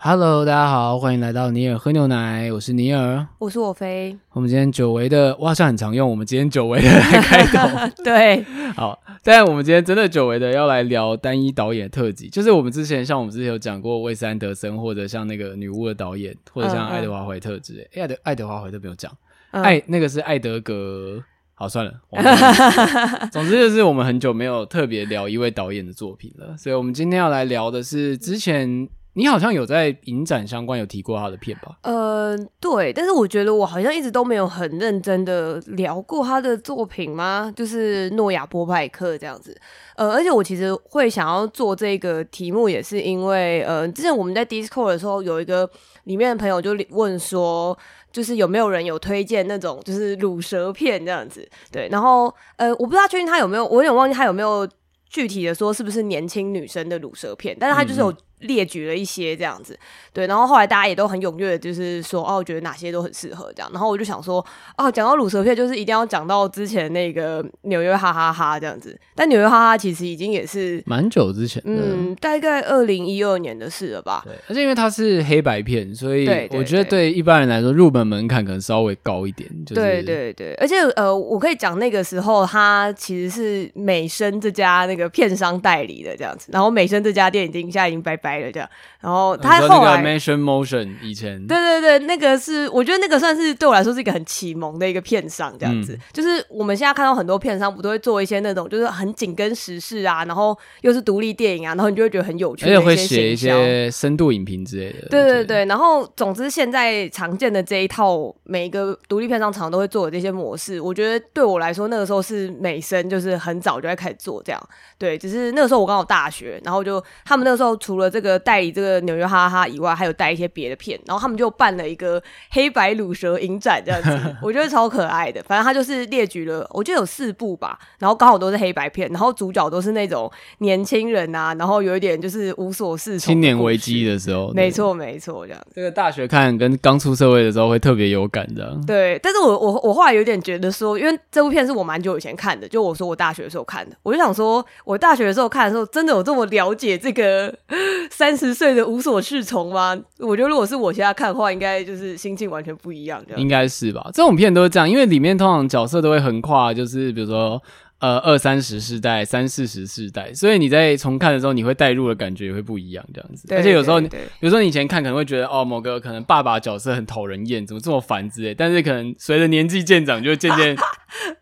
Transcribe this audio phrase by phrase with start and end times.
[0.00, 4.16] Hello，大家好，欢迎来到尼尔喝牛奶，我是尼尔，我是我飞。
[4.30, 7.68] 我们今天久违的，我好像很常用，我们今天久违的来开头，
[8.04, 8.40] 对，
[8.76, 19.10] 好，但我们今天真的久违的要来聊单一导演特辑，就是我们之前像我们之前有讲过魏斯安德森，或者像那个女巫的导演，或者像爱德华怀特之类，哎、嗯嗯，爱德爱德华怀特没有讲，
[19.50, 21.20] 爱、嗯、那个是爱德格，
[21.54, 21.92] 好算了，
[23.32, 28.88] 总之就是我们很久没有特别聊一位导演的作品了，所以我们今天要来聊的是之前。
[29.18, 31.76] 你好像有在影展相关有提过他的片吧？
[31.82, 37.52] 呃，对，但是我觉得我好像一直都没有很认真的聊过他的作品吗？
[37.56, 39.60] 就是诺亚波派克这样子。
[39.96, 45.68] 呃，而且我其实会想要做这个题目，也是因为呃，之前我们在 Discord 的时候，有一个
[46.04, 47.76] 里面的朋友就问说，
[48.12, 51.44] 就是有没有人有推荐那种就是乳蛇片这样子？
[51.72, 54.68] 对，然后呃，我不知道确定他有没有，我有点忘记他有没有
[55.10, 58.14] 具体的说是不是年轻女生的乳蛇片，但是他就是有。
[58.40, 59.78] 嗯列举了一些这样子，
[60.12, 64.44] 对，然后后来大家也都很踊跃，就是说哦，我觉得哪些都很适合这样，然后我就想说，
[64.76, 74.22] 哦，讲到卤蛇片，就是一定要讲到之前那个纽约哈哈哈这样子，但纽约哈哈其实已经也是蛮久之前的，嗯，大概二零一二年的事了吧。
[74.24, 79.48] 对，而且因为它是黑白片，所以我觉得对一般人来说入门门槛可能稍微高一点。
[79.66, 88.68] 就是、对对对，而且呃，我可以讲那个时候，它其实是美声这家那个片商代理的这样子，然后美声这家店已经现在已经拜拜了这样。
[89.00, 105.08] 然后他后来 Mention Motion 以前对对对，那个是我觉得那个算是对我来说是一个很启蒙的一个片商这样子，嗯，就是我们现在看到很多片商不都会做一些那种就是很紧跟时事啊，然后又是独立电影啊，然后你就会觉得很有趣，而且会写一些深度影评之类的。
[105.08, 114.60] 对对对，然后总之现在常见的这一套每一个独立片商常常都会做的这些模式，我觉得对我来说那个时候是美声，就是很早就在开始做这样。
[114.98, 125.42] 对，只是那个时候我刚好大学，然后就他们那个时候除了这个代理这个纽约哈哈哈以外，还有带一些别的片，然后他们就办了一个黑白鲁蛇影展这样子， 我觉得超可爱的。
[125.42, 135.62] 反正他就是列举了，我记得有四部吧，然后刚好都是黑白片，然后主角都是那种年轻人啊，然后有一点就是无所事从，青年危机的时候，没错没错，这样。
[135.74, 138.86] 这个大学看跟刚出社会的时候会特别有感这样。
[138.86, 144.64] 对，但是我我我后来有点觉得说，因为这部片是我蛮久以前看的，就我说我大学的时候看的，我就想说。
[144.84, 147.54] 我大学的时候看的时候，真的有这么了解这个
[148.10, 149.96] 三十岁的无所适从吗？
[150.18, 153.24] 我觉得如果是我现在看的话，应该就是心境完全不一样。
[153.36, 154.10] 应该是吧？
[154.12, 157.62] 这种片都是这样，因为里面通常角色都会横跨，就是比如说
[158.00, 163.48] 呃二三十世代、三四十世代，所以你在重看的时候，你会带入的感觉也会不一样，这样子。
[163.54, 164.08] 而且有时候，比
[164.40, 170.76] 如说你以前看可能会觉得哦，某个可能爸爸角色很讨人厌，怎么这么烦之类，但是可能随着年纪渐长，就渐渐。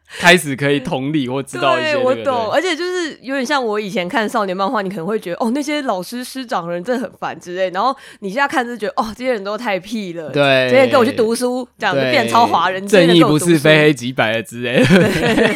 [0.18, 14.80] 开始可以同理或知道一些、那个，对，我懂，而且就是有点像我以前看少年漫画，你可能会觉得哦，那些老师师长的人真的很烦之类，然后你现在看就觉得哦，这些人都太屁了，对，这些跟我去读书，这样子变超华人，正义不是非黑即白的之类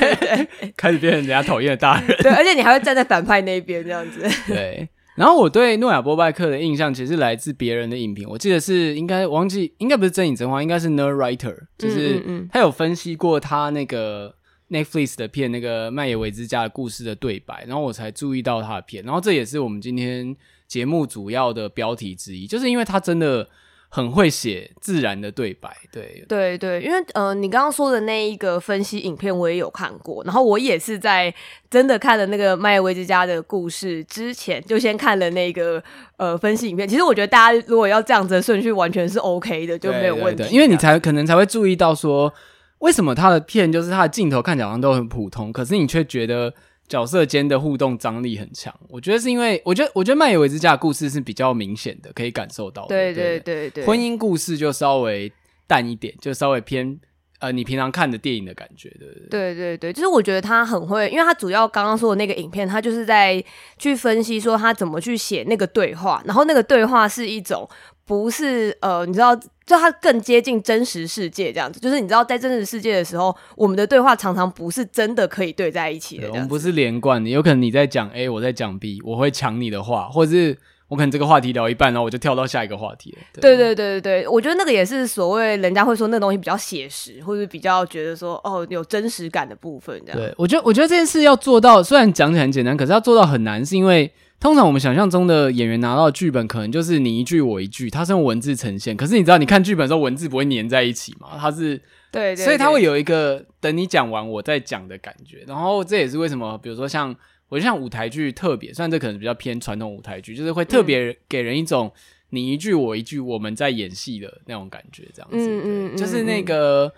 [0.76, 4.88] 开始变成人家讨厌的大人，对，而且你还会站在反派那边这样子，对。
[5.16, 14.34] 然后我对诺亚波拜克的印象其实是来自别人的影评，我记得是应该忘记，应该不是真影真话，应该是 Nerdwriter，就是他有分析过他那个。
[14.70, 20.36] Netflix 的片，那个麦野维之家的故事的对白，然后我才注意到他的片，然后这也是我们今天
[20.68, 23.48] 节目主要的标题之一，就是因为他真的
[23.88, 31.34] 很会写自然的对白，对对对，因为呃，你刚刚说的那一个分析影片我也有看过，然后我也是在
[31.68, 35.82] 真的看了那个麦耶维之家的故事之前，就先看了那个
[36.16, 36.86] 呃分析影片。
[36.88, 42.32] 其实我觉得大家如果要这样子的顺序，完全是 OK 的，就没有问题，对对对，因为你才可能才会注意到说。
[42.80, 46.52] 为什么他的片就是他的镜头看起来好像都很普通，可是你却觉得
[46.88, 48.74] 角色间的互动张力很强？
[48.88, 52.88] 我觉得是因为，我觉得我觉得麦耶维之家的故事是比较明显的，可以感受到的。
[52.88, 55.32] 对对对婚姻故事就稍微
[55.66, 56.98] 淡一点，就稍微偏
[57.38, 59.08] 呃你平常看的电影的感觉对。
[59.30, 63.44] 对对对，就是我觉得他很会，因为他主要刚刚说的那个影片，他就是在
[63.78, 67.68] 去分析说他怎么去写那个对话，然后那个对话是一种。
[68.06, 71.78] 不是呃，你知道，就它更接近真实世界这样子。
[71.78, 76.28] 就是你知道，在真实世界的时候，我们的对话常常不是真的可以对在一起的。
[76.28, 80.58] 我们不是连贯的，有可能你在讲 A，我在讲 B，我会抢你的话，或者是
[80.88, 83.18] 我可能这个话题聊一半，然后我就跳到下一个话题了。
[83.40, 90.20] 对对对对对，我觉得那个也是所谓人家会说那东西比较写实，或者比较觉得说哦有真实感的部分这样。
[90.20, 94.12] 对，我觉得我觉得这件事要做到，虽然讲起来很简单，可是要做到很难，是因为。
[94.40, 98.96] 通常我们想象中的演员拿到的剧本，可能就是你一句我一句，它是用文字呈现。
[98.96, 101.36] 可是你知道，你看剧本的时候，文字不会粘在一起嘛？
[101.38, 101.78] 它是
[102.10, 105.44] 对，所以它会有一个等你讲完我再讲的感觉。
[105.46, 107.14] 然后这也是为什么，比如说像
[107.50, 111.92] 我就像舞台剧特别，虽然这可能比较偏传统舞台剧，就是会特别给人一种
[112.30, 116.90] 你一句我一句，我们在演戏的那种感觉，这样子，嗯嗯，嗯，就是那个，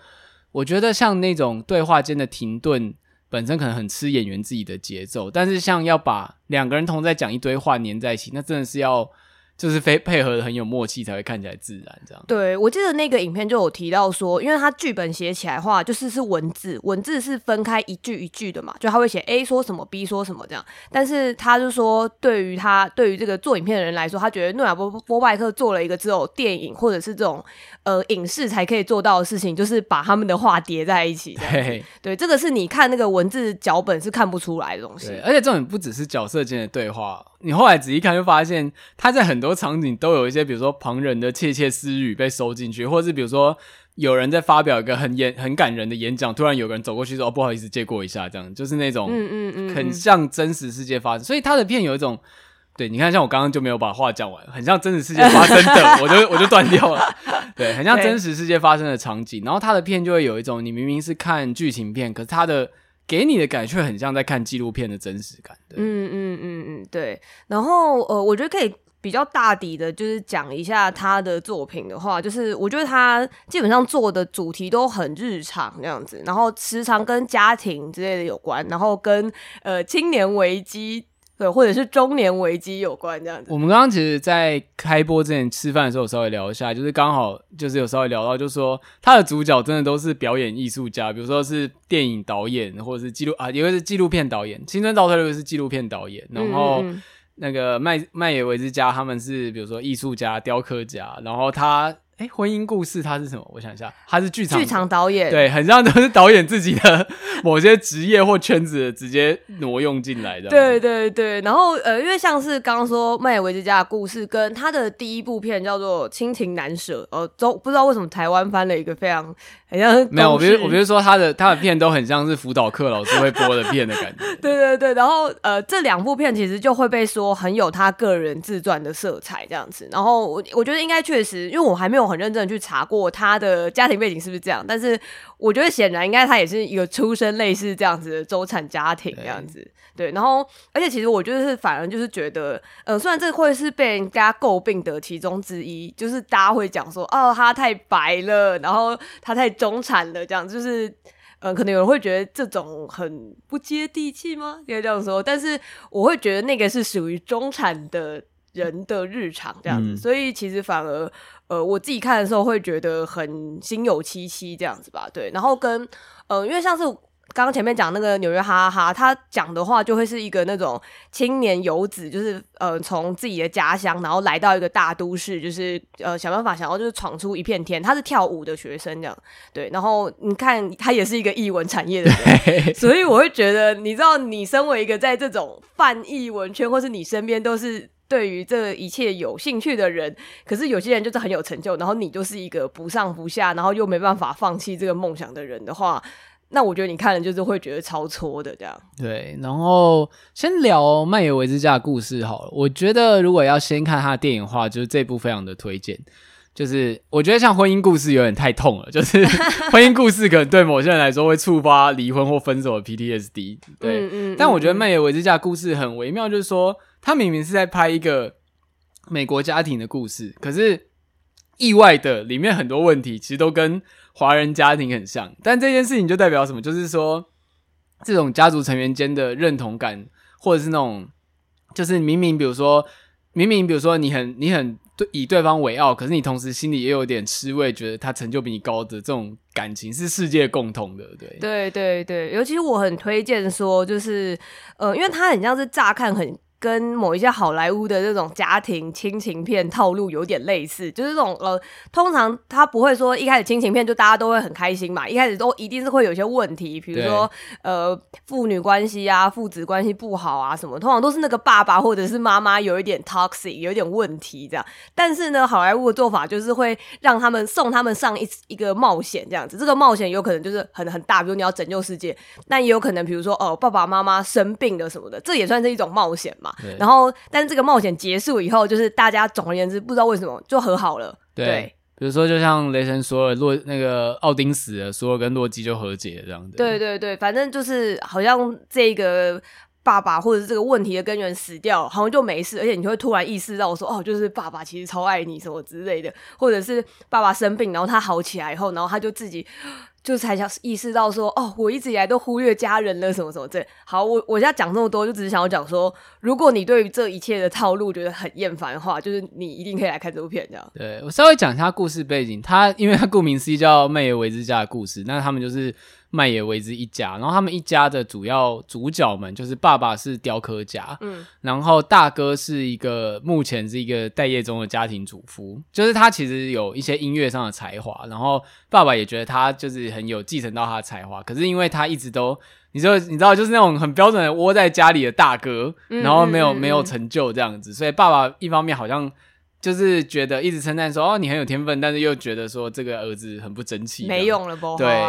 [0.53, 2.93] 我觉得像那种对话间的停顿，
[3.33, 9.09] 本身可能很吃演员自己的节奏，但是像要把两个人同在讲一堆话粘在一起，那真的是要。
[9.55, 12.23] 就是非配合的很有默契，才会看起来自然这样。
[12.27, 20.65] 对，我记得那个影片就有提到说，因为他剧本写起来的话，就是是文字，文字是分开一句一句的嘛，就他会写 A 说什么，B 说什么这样。
[20.91, 27.43] 但是他就说，对于他对于这个做影片的人来说，他觉得诺亚波波拜克做了一个只有电影或者是这种
[27.83, 31.35] 呃影视才可以做到的事情，就是把他们的话叠在一起。
[31.35, 35.13] 对，对，这个是你看那个文字脚本是看不出来的东西。
[35.23, 37.23] 而且这种不只是角色间的对话。
[37.43, 43.57] 你后来仔细看，就发现他在很多场景都有一些，比如说旁人的窃窃私语被收进去，或者是比如说
[43.95, 51.23] 有人在发表一个很演很感人的演讲，突然有个人走过去说：“哦，不好意思，借过一下。”这样就是那种嗯嗯嗯，很像真实世界发生。
[51.23, 52.17] 所以他的片有一种，
[52.77, 57.01] 对，你看，像我刚刚就没有把话讲完，很像真实世界发生的，我就我就断掉了。
[57.55, 59.43] 对，很像真实世界发生的场景。
[59.43, 62.71] 然后他的片就会有一种，你明明是看剧情片，可是他的。
[63.07, 65.57] 给你的感觉很像在看纪录片的真实感。
[65.67, 67.21] 对，嗯嗯嗯嗯，对。
[67.47, 81.07] 然后呃，我觉得可以比较大底的，就是讲一下他的作品的话，就是我觉得他基本上做的主题都很日常这样子，然后时常跟家庭之类的有关，然后跟呃青年危机。
[81.43, 83.51] 对，或者是中年危机有关这样子。
[83.51, 96.81] 我们刚刚其实，在开播之前吃饭的时候，稍微聊一下，就是刚好就是有稍微聊到，就是说他的主角真的都是表演艺术家，比如说是电影导演，或者是纪录啊，一个是纪录片导演，青春倒退路是纪录片导演，然后
[97.35, 101.93] 那个麦麦野维之家他们是比如说艺术家、雕刻家，然后他。
[102.23, 103.45] 哎，婚姻故事它是什么？
[103.53, 107.05] 我想一下，它是剧场剧场导演，对，很像都是导演自己的
[107.43, 110.47] 某些职业或圈子直接挪用进来的。
[110.47, 119.35] 对对对，然后呃，因为像是刚刚说麦野维之家的故事，跟他的第一部片叫做《亲情难舍》，呃，都不知道为什么台湾翻了一个非常
[119.67, 124.23] 很像没有，我觉得我觉得说他的他的片都很像是辅导课老师会播的片的感觉。
[124.41, 129.89] 对对对，然后呃，这两部片其实就会被说很有他个人自传的色彩这样子。
[129.91, 132.12] 然后我我觉得应该确实，因为我还没有。
[132.13, 134.97] 很认真的去查过他的家庭背景是不是这样，但是
[135.37, 139.59] 我觉得显然应该他也是一个出身类似这样子的中产家庭这样子，
[139.95, 140.11] 对，对。
[140.11, 150.87] 然后，而且其实我觉得是反而就是觉得，呃，虽然这会是被人家诟病的其中之一，就是大家会讲说，哦，他太白了，然后他太中产了，这样就是，
[151.39, 154.59] 嗯，可能有人会觉得这种很不接地气吗？
[154.67, 155.59] 应该这样说，但是
[155.89, 158.23] 我会觉得那个是属于中产的。
[158.53, 161.11] 人的日常这样子，嗯、所以其实反而，
[161.47, 165.31] 呃，我自己看的时候会觉得很心有戚戚这样子吧，对。
[165.33, 165.87] 然后跟，
[166.27, 166.83] 呃，因为像是
[167.33, 170.79] 刚刚前面讲那个纽约哈哈哈，他讲的话就会是一个那种
[171.11, 177.81] 青年游子，就是呃，从自己的家乡，然后来到一个大都市，就是呃，想办法想要就是闯出一片天。
[177.81, 179.17] 他是跳舞的学生这样，
[179.51, 179.67] 对。
[179.73, 182.11] 然后你看，他也是一个艺文产业的
[182.45, 187.89] 人，所以我会觉得，你知道，你身为一个在这种泛艺文圈，或是你身边都是。
[188.13, 190.15] 对于这一切有兴趣的人，
[190.45, 195.99] 可是有些人就是很有成就，然后你就是一个不上不下，然后又没办法放弃这个梦想的人的话，
[196.49, 198.81] 那我觉得你看了就是会觉得超戳的这样。
[198.95, 202.49] 对，然后先聊漫野维之家的故事好了。
[202.51, 205.99] 我觉得如果要先看他的电影的话，就是这部非常的推荐。
[206.53, 209.25] 就是我觉得像婚姻故事有点太痛了，就是
[209.73, 213.57] 婚姻故事可能对某些人来说会触发离婚或分手的 PTSD。
[213.79, 216.77] 对，嗯嗯嗯，但我觉得漫野维之家故事很微妙，就是说。
[217.05, 218.37] 他明明是在拍一个
[219.09, 220.87] 美国家庭的故事，可是
[221.57, 223.81] 意外的里面很多问题其实都跟
[224.13, 225.35] 华人家庭很像。
[225.43, 226.61] 但这件事情就代表什么？
[226.61, 227.25] 就是说，
[228.05, 230.07] 这种家族成员间的认同感，
[230.39, 231.09] 或者是那种，
[231.75, 232.85] 就是明明比如说，
[233.33, 241.03] 明明比如说你很 你很对以对方为傲，可是你同时心里也有点吃味，觉得他成就比你高的这种感情是世界共同的。
[241.19, 244.39] 对对对对，尤其我很推荐说，就是
[244.77, 246.39] 呃，因为他很像是乍看很。
[246.63, 257.29] 跟某一些好莱坞的这种家庭亲情片套路有点类似，就是这种呃，通常他不会说一开始亲情片就大家都会很开心嘛，一开始都一定是会有一些问题，比如说
[257.63, 264.65] 呃父女关系啊、父子关系不好啊什么，通常都是那个爸爸或者是妈妈有一点 toxic，有一点问题这样。
[264.95, 272.15] 但是呢，好莱坞的做法就是会让他们送他们上一一个冒险这样子，这个冒险有可能就是很很大，比如你要拯救世界，
[272.47, 276.52] 那也有可能比如说哦、呃、爸爸妈妈生病了什么的，这也算是一种冒险嘛。
[276.61, 281.17] 对然后，但是这个冒险结束以后，就是大家总而言之，不知道为什么就和好了。
[281.33, 286.57] 对，对比如说，就像雷神索尔，洛那个奥丁死了，索尔跟洛基就和解了这样子。
[286.57, 289.41] 对对对，反正就是好像这个
[289.83, 299.45] 爸爸或者是这个问题的根源死掉，好像就没事，而且你会突然意识到说，哦，就是爸爸其实超爱你什么之类的，或者是爸爸生病，然后他好起来以后，然后他就自己
[300.03, 303.65] 就才想意识到说，哦，我一直以来都忽略家人了，什么什么这。
[303.85, 310.71] 好，我我现在讲这么多，就只是想要讲说，如果你对于这一切的套路觉得很厌烦的话，就是你一定可以来看这部片，这样。
[310.75, 315.73] 对，我稍微讲一下故事背景，他因为他顾名思义叫麦耶维之家的故事，那他们就是。
[316.15, 328.39] 麦野维之一家，然后他们一家的主要主角们就是爸爸是雕刻家，嗯，然后大哥是一个目前是一个待业中的家庭主妇，就是他其实有一些音乐上的才华，然后
[328.69, 332.39] 爸爸也觉得他就是很有继承到他的才华，可是因为他一直都，
[332.73, 339.11] 你说你知道就是那种很标准的窝在家里的大哥，然后没有没有成就这样子，所以爸爸一方面好像
[339.59, 345.03] 就是觉得一直称赞说哦你很有天分，但是又觉得说这个儿子很不争气，没用了不，对。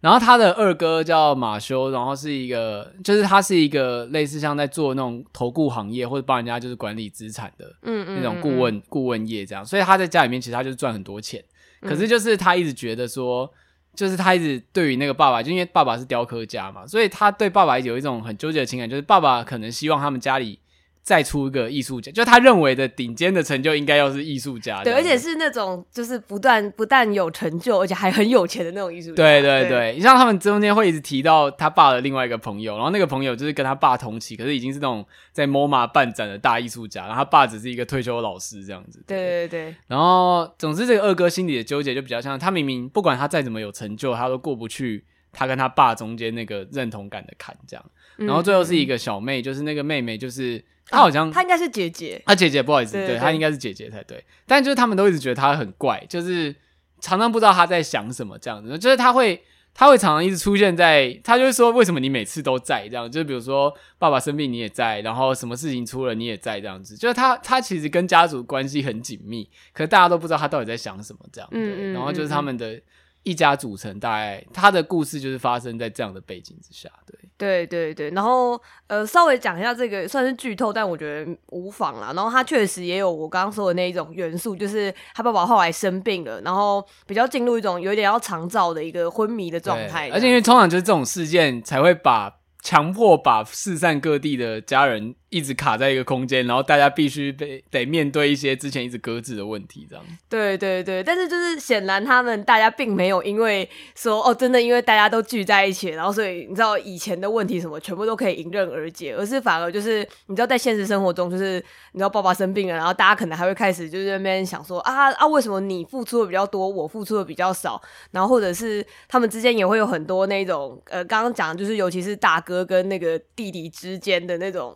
[0.00, 11.42] 然后他的二哥叫马修，然后是一个，就是他是一个类似像在做那种投顾行业或者帮人家就是管理资产的，嗯嗯，那种顾问顾问业这样，所以他在家里面其实他就是赚很多钱，
[11.80, 13.52] 可是就是他一直觉得说，
[13.94, 20.60] 就是他一直对于那个爸爸，就因为爸爸是雕刻家嘛，所以他对爸爸有一种很纠结的情感，就是爸爸可能希望他们家里。
[21.08, 29.14] 再出一个艺术家，就他认为的顶尖的成就应该要是艺术家，对，而且是那种就是不断不但有成就，而且还很有钱的那种艺术家。
[29.14, 39.02] 对对对，你像他们中间会一直提到他爸的另外一个朋友，然后那个朋友就是跟他爸同期，可是已经是那种在 MoMA 办展的大艺术家，然后他爸只是一个退休老师这样子。
[39.06, 39.74] 对对对，对。
[39.86, 47.82] 然后总之这个二哥心里的纠结就比较像，他明明不管他再怎么有成就，他都过不去他跟他爸中间那个认同感的坎，这样。
[48.18, 50.62] 然后最后是一个小妹，就是那个妹妹，就是。
[50.90, 52.22] 他好像，他应该是姐姐。
[52.26, 54.24] 他姐姐，不好意思，对，他应该是姐姐才对。
[54.46, 56.54] 但就是他们都一直觉得他很怪，就是
[57.00, 58.78] 常常不知道他在想什么这样子。
[58.78, 59.42] 就是他会，
[59.74, 66.96] 他会常常一直出现在，他就会说：“为什么你每次都在？”这样，就是比如说爸爸生病你也在，然后什么事情出了你也在这样子。
[66.96, 71.48] 就是他，他其实跟家族关系很紧密，可是大家都不知道他到底在想什么这样。
[71.50, 72.80] 对，然后就是他们的。
[73.28, 78.10] 一家组成，大概他的故事就是发生在这样的背景之下，对，对对对。
[78.12, 82.12] 然后呃，稍微讲一下这个算是剧透，但我觉得无妨啦。
[82.14, 90.08] 然后他确实也有我刚刚说的那一种元素，就是他爸爸后来生病了，然后比较进入一种有点要长照的一个昏迷的状态。
[90.10, 95.14] 而且因为通常就是这种事件才会把强迫把四散各地的家人。
[95.30, 100.04] 一直卡在一个空间，然后大家必须得得面对一些之前一直搁置的问题，这样。
[100.28, 117.78] 对对对，但是就是显然他们大家并没有因为说哦，真的因为大家都聚在一起，然后所以你知道以前的问题什么全部都可以迎刃而解，而是反而就是你知道在现实生活中，就是你知道爸爸生病了，然后大家可能还会开始就是那边想说啊啊，为什么你付出的比较多，我付出的比较少，
[118.12, 124.74] 然后或者是他们之间也会有很多那种呃，刚刚讲就是尤其是大哥跟那个弟弟之间的那种。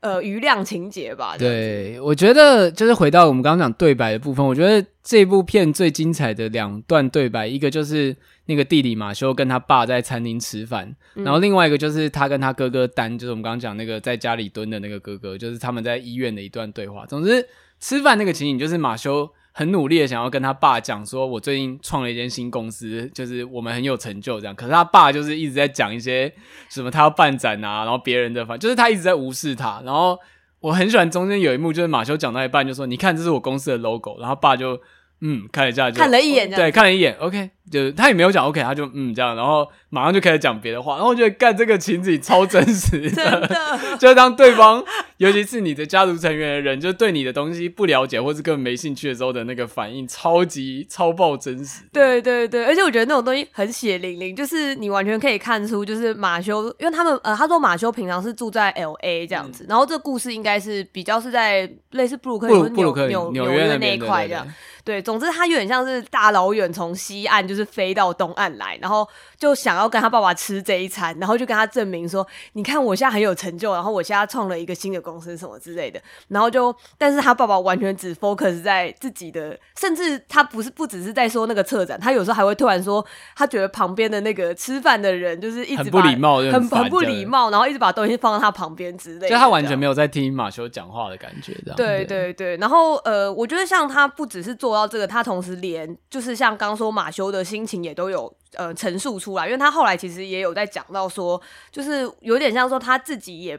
[0.00, 1.36] 呃，余量情节吧。
[1.38, 8.16] 对，我觉得就是回到我们刚刚讲对白的部分，我觉得这部片最精彩的两段对白，一个就是
[8.46, 17.04] 那个弟弟马修跟他爸在餐厅吃饭，嗯，然后另外一个就是他跟他哥哥丹，就是我们刚刚讲那个在家里蹲的那个哥哥，就是他们在医院的一段对话。
[17.04, 17.46] 总之，
[17.78, 19.30] 吃饭那个情景就是马修。
[19.52, 24.54] 很努力的想要跟他爸讲说，我最近创了一间新公司，就是我们很有成就这样。
[24.54, 26.32] 可是他爸就是一直在讲一些
[26.68, 29.82] 什么他要办展啊，然后别人的反，就是他一直在无视他。
[29.84, 30.18] 然后
[30.60, 34.80] 我很喜欢中间有一幕，就是马修讲到一半就说：“你看，这是我公司的 logo。”然后爸就
[35.20, 37.50] 嗯看了一下就，看了一眼，对，看了一眼，OK。
[37.70, 43.48] 就是他也没有讲 OK，他就嗯这样，然后马上就开始讲别的话，然后我觉得干这个情景超真实 的，真的，
[43.96, 44.84] 就是当对方，
[45.18, 51.84] 尤其是你的家族成员的人，就对你的东西不了解或是根本没兴趣的时候的那个反应，超级超爆真实。
[51.92, 64.44] 对对对，而且我觉得那种东西很血淋淋，就是你完全可以看出，就是马修，因为他们呃，他说马修平常是住在 LA 这样子，嗯、然后这个故事应该是比较是在类似布鲁克林、纽纽纽约的那一块这样。
[64.90, 67.70] 对，总之他有点像是大老远从西岸就是。
[67.70, 69.08] 飞到东岸来，然后
[69.40, 83.02] 就想要跟他爸爸吃这一餐，然后就跟他证明说：“你看，我现在很有成就，然后我现在创了一个新的公司什么之类的。”然后就，但是他爸爸完全只 focus 在自己的，甚至他不是不只是在说那个策展，他有时候还会突然说，
[83.34, 91.76] 他觉得旁边的那个吃饭的人就是一直很不礼貌，很很不礼貌，然后一直把东西放在他旁边之类的，就他完全没有在听马修讲话的感觉，这样。
[91.76, 101.40] 对对对，然后呃，我觉得像他不只是做到这个，他同时连就是像刚说马修的心情也都有呃陈述出来，因为他后来其实也有在讲到说，
[101.70, 103.58] 就是有点像说他自己也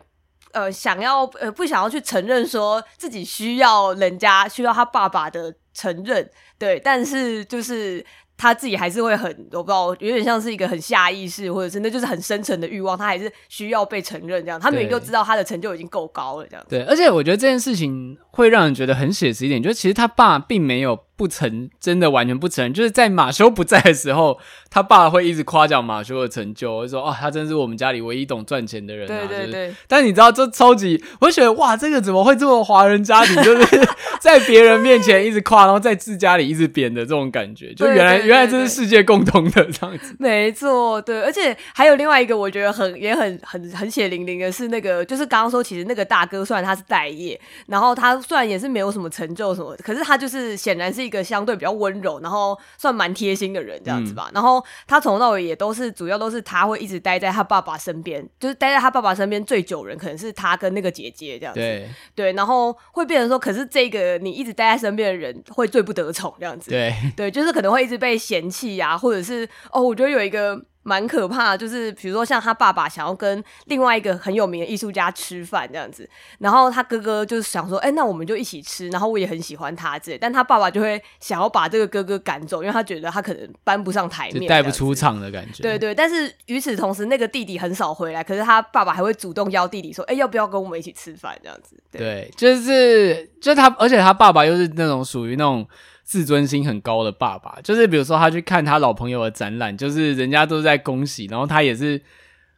[0.52, 8.06] 呃想要呃不想要去承认说自己需要人家需要他爸爸的承认，对，但是就是。
[8.38, 14.60] 他自己还是会很，我不知道，有点像是一个很下意识，或者是那就是很深层的欲望，他还是需要被承认这样。
[14.60, 16.66] 他明明就知道他的成就已经够高了这样。
[16.68, 20.98] 对，而且我觉得这件事情会让人觉得很写实一点，就是其实他爸并没有。
[21.22, 24.40] 不曾真的完全不承认，就是在马修不在的时候，
[24.72, 29.76] 他爸会一直夸奖马修的成就，会说：“哦，他真是我们家里唯一懂赚钱的人啊。”对对对。
[29.88, 33.36] 但你知道，这超级，我就觉得哇，这个怎么会这么华人家庭？
[33.44, 33.88] 就是
[34.20, 40.16] 在别人面前一直夸，然后在自家里一直贬的这种感觉，就原来原来这是世界共同的这样子。
[40.18, 51.92] 没错，对，而且还有另外一个，我觉得很也很很很血淋淋的是那个，就是刚刚说，其实那个大哥虽然他是待业，然后他虽然也是没有什么成就什么，可是他就是显然是一个相对比较温。
[52.02, 54.30] 柔，然后算蛮贴心的人这样子吧。
[54.30, 61.60] 嗯、然后他从头到尾也都是，主要都是他会一直待在他爸爸身边，就是待在他爸爸身边最久人，可能是他跟那个姐姐这样子。
[61.60, 66.72] 对，对，然后会变成说，可是这个你一直待在身边的人会最不得宠这样子。
[66.72, 70.60] 对，对，就是可能会一直被嫌弃呀、啊，或者是哦，我觉得有一个。
[70.84, 76.10] 蛮可怕的，就是比如说像他爸爸想要跟另外一个很有名的艺术家吃饭这样子，
[76.40, 85.62] 然后他哥哥就是想说，哎、欸，那我们就一起吃，然后我也很喜欢他这，但他爸爸就会想要把这个哥哥赶走，因为他觉得他可能搬不上台面，带不出场的感觉。
[85.62, 91.76] 对对，但是与此同时，那个弟弟很少回来，可是他爸爸还会主动邀弟弟说，哎、欸，要不要跟我们一起吃饭这样子？
[91.92, 95.68] 对，对就是就是他，而且他爸爸又是那种属于那种。
[96.12, 102.02] 自尊心很高的爸爸，就是比如说他去看他老朋友的展览，就是人家都在恭喜，然后他也是，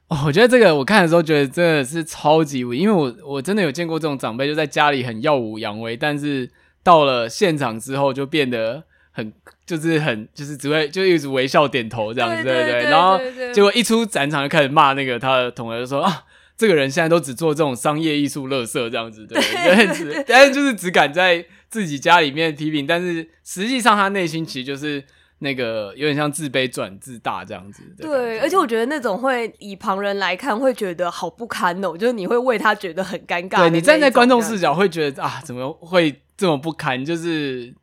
[0.08, 6.50] 哦，我觉得这个我看的时候觉得真的是超级无，因为我我真的有见过这种长辈，就在家里很耀武扬威，但是
[6.82, 8.82] 到了现场之后就变得
[9.12, 9.32] 很
[9.68, 13.20] 就是很就是只会就一直微笑点头这样子，对对对，然后
[13.54, 16.24] 结果一出展场就开始骂那个他的同学，就说啊，
[16.58, 21.46] 这个人现在都只做这种商业艺术垃圾这样子，对，这样子，但是就是只敢在。
[21.74, 25.04] 自己家里面批评，但是实际上他内心其实就是
[25.40, 27.82] 那个有点像自卑转自大这样子。
[27.98, 33.58] 对，而且我觉得那种会以旁人来看会觉得好不堪哦，就是你会为他觉得很尴尬。
[33.58, 37.04] 对，你站在观众视角会觉得啊，怎么会这么不堪？
[37.04, 37.74] 就是。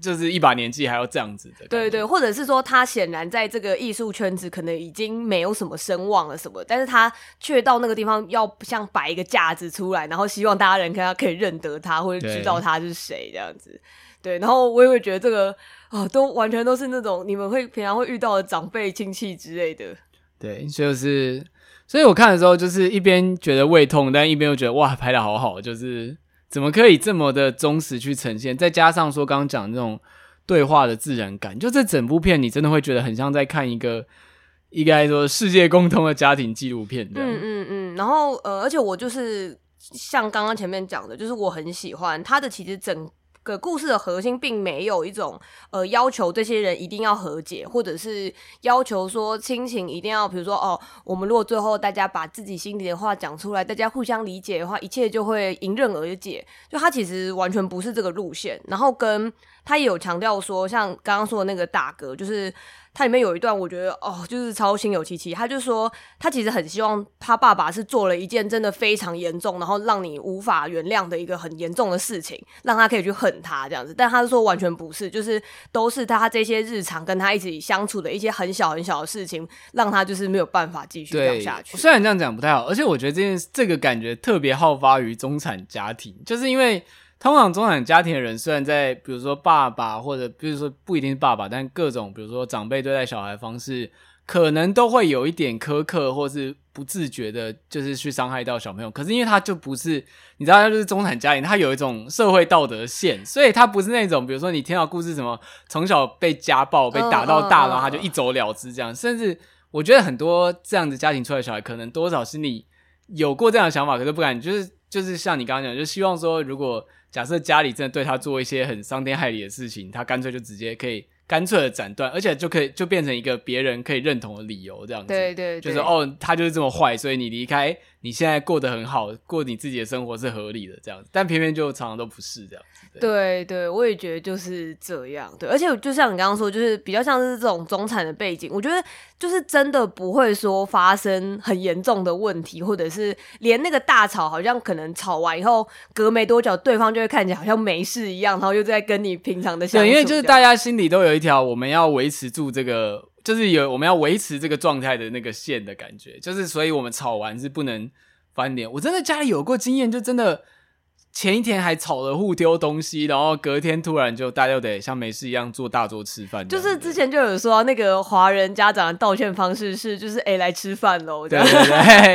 [0.00, 13.80] 就是一把年纪还要这样子的，对对，或者是说他显然在这个艺术圈子可能已经没有什么声望了什么，但是他却到那个地方要像摆一个架子出来，然后希望大家人看他可以认得他或者知道他是谁这样子，
[14.20, 15.50] 对，然后我也会觉得这个
[15.88, 19.96] 啊、哦，都完全都是那种你们会平常会遇到的长辈亲戚之类的，
[20.38, 21.42] 对，就是，
[21.86, 26.18] 所以我看的时候就是一边觉得胃痛，但一边又觉得哇，拍的好好，就是。
[26.48, 28.56] 怎么可以这么的忠实去呈现？
[28.56, 30.00] 再加上说刚刚讲的那种
[30.46, 34.06] 对话的自然感，就这整部片你真的会觉得很像在看一个
[34.70, 37.28] 应该说世界共通的家庭纪录片这样。
[37.28, 37.96] 嗯嗯嗯。
[37.96, 43.08] 然后呃，而且我就是像刚刚前面讲的，就是我很喜欢他的其实整。
[43.46, 48.32] 个故事的核心并没有一种呃要求这些人一定要和解，或者是
[48.62, 56.44] 要求说亲情一定要，比如说哦，我们如果最后大家把自己心里的话讲出来，大家互相理解的话，一切就会迎刃而解。
[56.68, 59.32] 就他其实完全不是这个路线，然后跟
[59.64, 62.52] 他也有强调说，像刚刚说的那个大哥，就是。
[62.96, 65.34] 它里面有一段，我觉得哦，就是超心有戚戚。
[65.34, 73.92] 他就说，他其实很希望他爸爸是做了一件真的非常严重，然后让你无法原谅的一个很严重的事情，让他可以去恨他这样子。
[73.94, 81.76] 但他说完全不是，就是都是他这些日常跟他一起相处的一些很小很小的事情，让他就是没有办法继续这样下去。
[81.76, 86.82] 虽然这样讲不太好，而且我觉得这件这个感觉特别好发于中产家庭，就是因为。
[87.18, 93.90] 通常中产家庭的人，虽然在比如说爸爸或者比如说不一定是爸爸，但各种比如说长辈对待小孩的方式，
[94.26, 98.90] 可能都会有一点苛刻，或是不自觉的，就是去伤害到小朋友。
[98.90, 100.04] 可是因为他就不是，
[100.36, 108.94] 你知道，他就是中产家庭，他有一种社会道德线，所以他不是那种比如说你听到故事什么从小被家暴被打到大，然后他就一走了之这样。
[108.94, 109.38] 甚至
[109.70, 112.66] 我觉得很多这样子家庭出来小孩，可能多少心里
[113.08, 116.86] 有过这样的想法，可是不敢，就是就是像你刚刚讲，就希望说如果。
[117.16, 125.08] 假设家里真的对他做一些很伤天害理的事情，他干脆就直接可以干脆的斩断，而且就可以就变成一个别人可以认同的理由，这样子。
[125.08, 127.74] 对对对，就是哦，他就是这么坏，所以你离开，
[128.06, 131.10] 你现在过得很好，过你自己的生活是合理的这样子。
[131.10, 132.64] 但偏偏就常常都不是这样。
[133.00, 135.28] 对对，我也觉得就是这样。
[135.40, 138.80] 对，而且就像你刚刚说，就是比较像是这种中产的背景，我觉得
[139.18, 149.84] 就是真的不会说发生很严重的问题，或者是连那个大吵，好像可能吵完以后隔没多久，对方就会看起来好像没事一样，然后又在跟你平常的相处。
[149.84, 157.90] 对，因为就是大家心里都有一条我们要维持住这个，就是有我们要维持这个状态的那个线的感觉，就是所以我们炒完是不能
[158.32, 158.70] 翻脸。
[158.70, 160.44] 我真的家里有过经验，就真的。
[161.16, 166.46] 前一天还吵了互丢东西，然后隔天突然就大家又得像没事一样坐大桌吃饭。
[166.46, 172.14] 就是之前就有说那个华人家长的道歉方式是，就是哎、欸、来吃饭喽，对对对，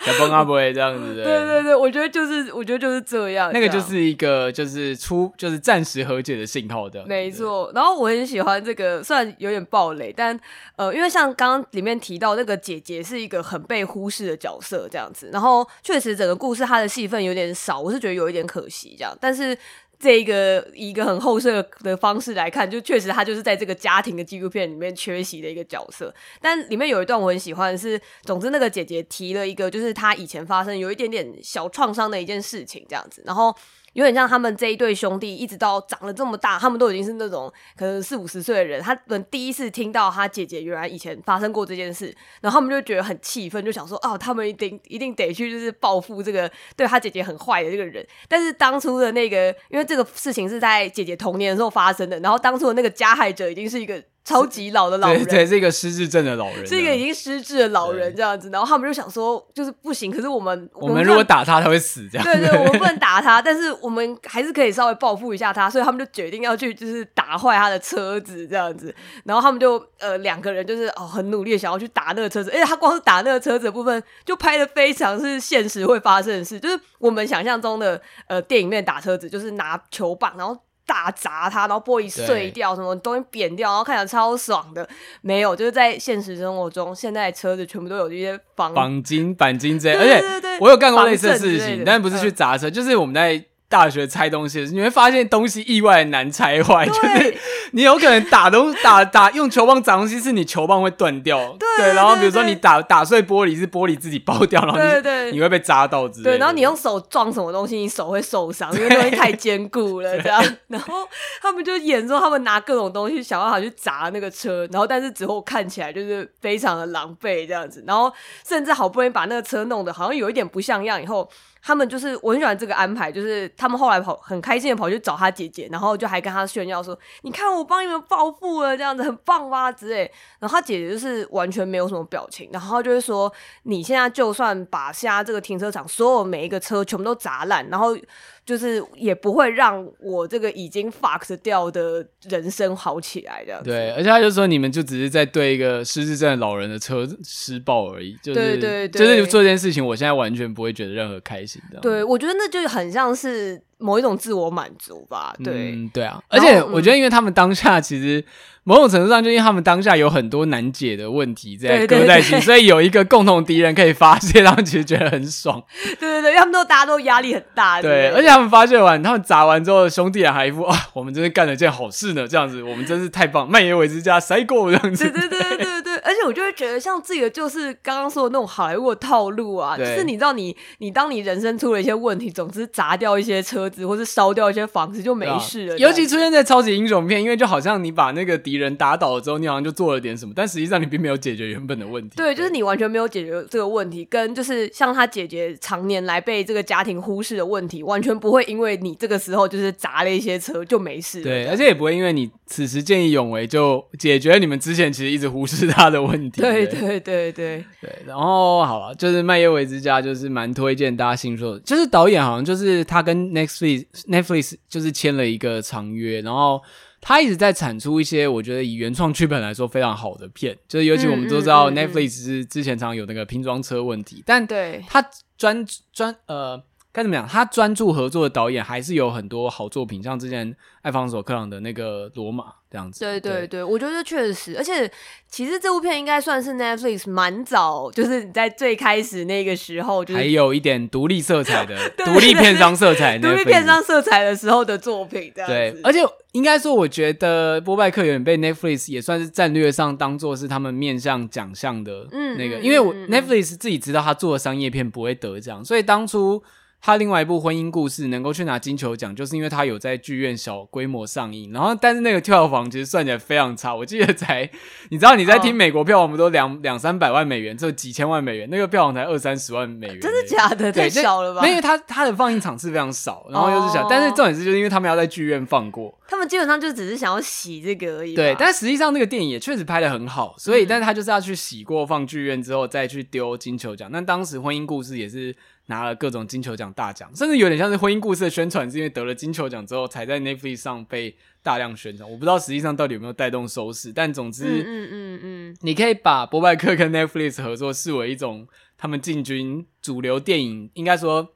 [0.00, 1.22] 小崩阿不会这样子的。
[1.22, 7.06] 对对对，我觉得就是我觉得就是这样，那个就是一个就是出就是暂时和解的信号的。
[7.06, 10.36] 没错，然后我很喜欢这个，虽然有点暴雷，但
[10.74, 18.39] 呃，因为像刚刚里面提到那个姐姐是一个很被忽视的角色这样子，然后确实整个故事她的戏份有点少，我是觉得有一点。
[18.40, 19.56] 很可惜，这样，但是
[19.98, 26.12] 这个一个很后设的方式来看，就确实他就是在这个家庭的纪录片里面缺席的一个角色。
[26.40, 33.54] 但里面有一段我很喜欢是，总之那个姐姐提了一个，就是她以前发生有一点点小创伤的一件事情，这样子，然后。
[33.92, 38.82] 有点像他们这一对兄弟，一直到长了这么大，他们都已经是那种可能四五十岁的人。
[38.82, 48.06] 他们第一次听到他姐姐原来以前发生过这件事，然后他们就觉得很气愤，就想说：哦，他们一定一定得去，就是报复这个对他姐姐很坏的这个人。
[48.28, 54.02] 但是当初的那个，因为这个事情是在姐姐童年的时候发生的，然后当初的那个加害者已经是一个。
[54.22, 58.50] 超级老的老人，对，对，是一个失智症的老人，是一个已经失智的老人这样子。
[58.50, 62.24] 然后他们就想说，就是不行，可是我们我们如果打他，他会死这样。
[62.24, 68.94] 对，对对， 我们不能打他，但是我们还是可以稍微报复一下他，所以他们就决定要去，就是打坏他的车子这样子。
[69.24, 80.56] 然后他们就呃两个人就是哦很努力的想要去打那个车子，而且他光是打那个车子的部分就拍的非常是现实会发生的事，就是我们想象中的呃电影里面打车子就是拿球棒然后。
[80.90, 84.88] 大砸它，然后玻璃碎掉，什么东西扁掉，然后看起来超爽的。
[85.22, 89.94] 没有，就是在现实生活中，现在的车子全部都有这些绑绑金、钣金之类。
[89.94, 93.44] 而且我有干过类似的事情，但不是去砸车，嗯、就是我们在。
[93.70, 97.38] 大学拆东西你会发现东西意外难拆坏，就是
[97.70, 106.30] 你有可能打东打打用球棒砸东西，是你球棒会断掉，对，对，然后比如说你打打碎玻璃，是玻璃自己爆掉，然后你对对对，你会被砸到之类的。
[106.32, 110.42] 对，然后你用手撞什么东西，你手会受伤，因为东西太坚固了， 这样。
[110.66, 111.08] 然后
[111.40, 118.12] 他们就演说，他们拿各种东西想办法去砸那个车，然后但是之后看起来就是非常的狼狈这样子，然后
[118.44, 121.30] 甚至好不容易把那个车弄得好像有一点不像样以后。
[121.62, 130.10] 他们就是我很喜欢这个安排，就是他们后来跑很开心的跑去找他姐姐，然后就还跟他炫耀说：“你看我帮你们报复了，这样子很棒吧？”之类。
[130.38, 133.32] 然后他姐姐就是完全没有什么表情，然后就会说
[133.64, 137.96] ：“你现在就算把现在这个停车场所有每一个车全部都砸烂，然后。”
[138.44, 143.70] 就是也不会让我这个已经 fuck 掉的人生好起来这样子。
[143.70, 148.16] 对，而且他就说，你们就只是在对一个失智症老人的车施暴而已。
[148.22, 151.78] 就是、对对对，就是做这件事情，我现在完全不会觉得任何开心的。
[151.80, 155.34] 对，我觉得那就很像是某一种自我满足吧。
[155.42, 156.22] 对，嗯、对啊。
[156.28, 158.24] 而且我觉得，因为他们当下其实。
[158.62, 165.60] 某种程度上，就因为他们当下有很多难解的问题在搁在一起，所以有一个共同敌人可以发泄，他们其实觉得很爽。
[165.82, 167.80] 对对对，他们都大家都压力很大。
[167.80, 175.10] 对，对，而且他们发泄完，他们砸完之后，兄弟俩还一副啊，我们真是干了件好事呢，这样子，我们真是太棒，蔓延为之家塞过这样子。
[175.10, 175.79] 对对对对
[176.20, 180.44] 且我就会觉得，像这个就是刚刚说的那种好莱坞的套路啊，就是你知道你，
[180.78, 185.78] 你你当你人生出了一些问题，总之砸掉一些车子，或是烧掉一些房子就没事了。
[185.78, 189.40] 尤其出现在超级英雄片，因为就好像你把那个敌人打倒了之后。
[189.40, 192.14] 你好像就做了点什么，但实际上你并没有解决原本的问题。
[192.16, 201.22] 对，就是你完全没有解决这个问题，跟就是像他姐姐常年来被这个家庭忽视的问题，完全不会因为你这个时候就是砸了一些车就没事。
[201.22, 206.40] 对，而且也不会因为你此时见义勇为就解决你们之前其实一直忽视他的问题。
[206.40, 208.02] 对对对对对。
[208.06, 216.62] 然后好了，就是蔓延维之家就是蛮推荐大家新说的，就是导演好像就是他跟 Netflix Netflix 就是签了一个长约，然后。
[217.02, 225.02] 他一直在产出一些我觉得以原创剧本来说非常好的片，就是尤其我们都知道 Netflix 是之前常有那个拼装车问题，但对他
[225.38, 226.62] 专专呃。
[226.92, 227.26] 该怎么讲？
[227.28, 232.98] 他专注合作的导演还是有很多好作品，像之前艾方索克朗的那个《罗马》这样子。
[232.98, 234.90] 对对对，对我觉得确实，而且
[235.28, 245.30] 其实这部片应该算是 Netflix 蛮早，就是在最开始那个时候，就是还有一点独立色彩的 独立片商色彩，独立片商色彩的时候的作品。
[245.32, 245.54] 这样子。
[245.54, 246.00] 对，而且
[246.32, 256.42] 应该说，我觉得波拜克有点被 Netflix 也算是战略上当做是他们面向奖项的那个，嗯、因为我 Netflix 自己知道他做的商业片不会得奖，所以当初。
[256.82, 264.50] 他另外一部婚姻故事能够去拿金球奖，就是因为他有在剧院小规模上映，然后但是那个票房其实算起来非常差，我记得才，
[264.90, 270.72] 你知道你在听美国票房不都两两三百万美元，这几千万美元，那个票房才二三十万美元，真的假的？
[270.72, 271.46] 太小了吧？
[271.46, 278.14] 因为他他的放映场次非常少，然后又是小，但是重点是就是因为他们要在剧院放过，他们基本上就只是想要洗这个而已。
[278.14, 283.90] 对，但实际上那个电影也确实拍的很好，所以但是他就是要去洗过放剧院之后再去丢金球奖。
[283.92, 285.36] 那当时婚姻故事也是。
[285.70, 292.10] 拿了各种金球奖大奖，甚至有点像是婚姻故事的宣传，是因为得了金球奖之后才在 Netflix 上被大量宣传。
[292.10, 301.34] 我不知道实际上到底有没有带动收视，但总之，嗯嗯嗯嗯，你可以把波拜克跟 Netflix 合作视为一种他们进军主流电影，应该说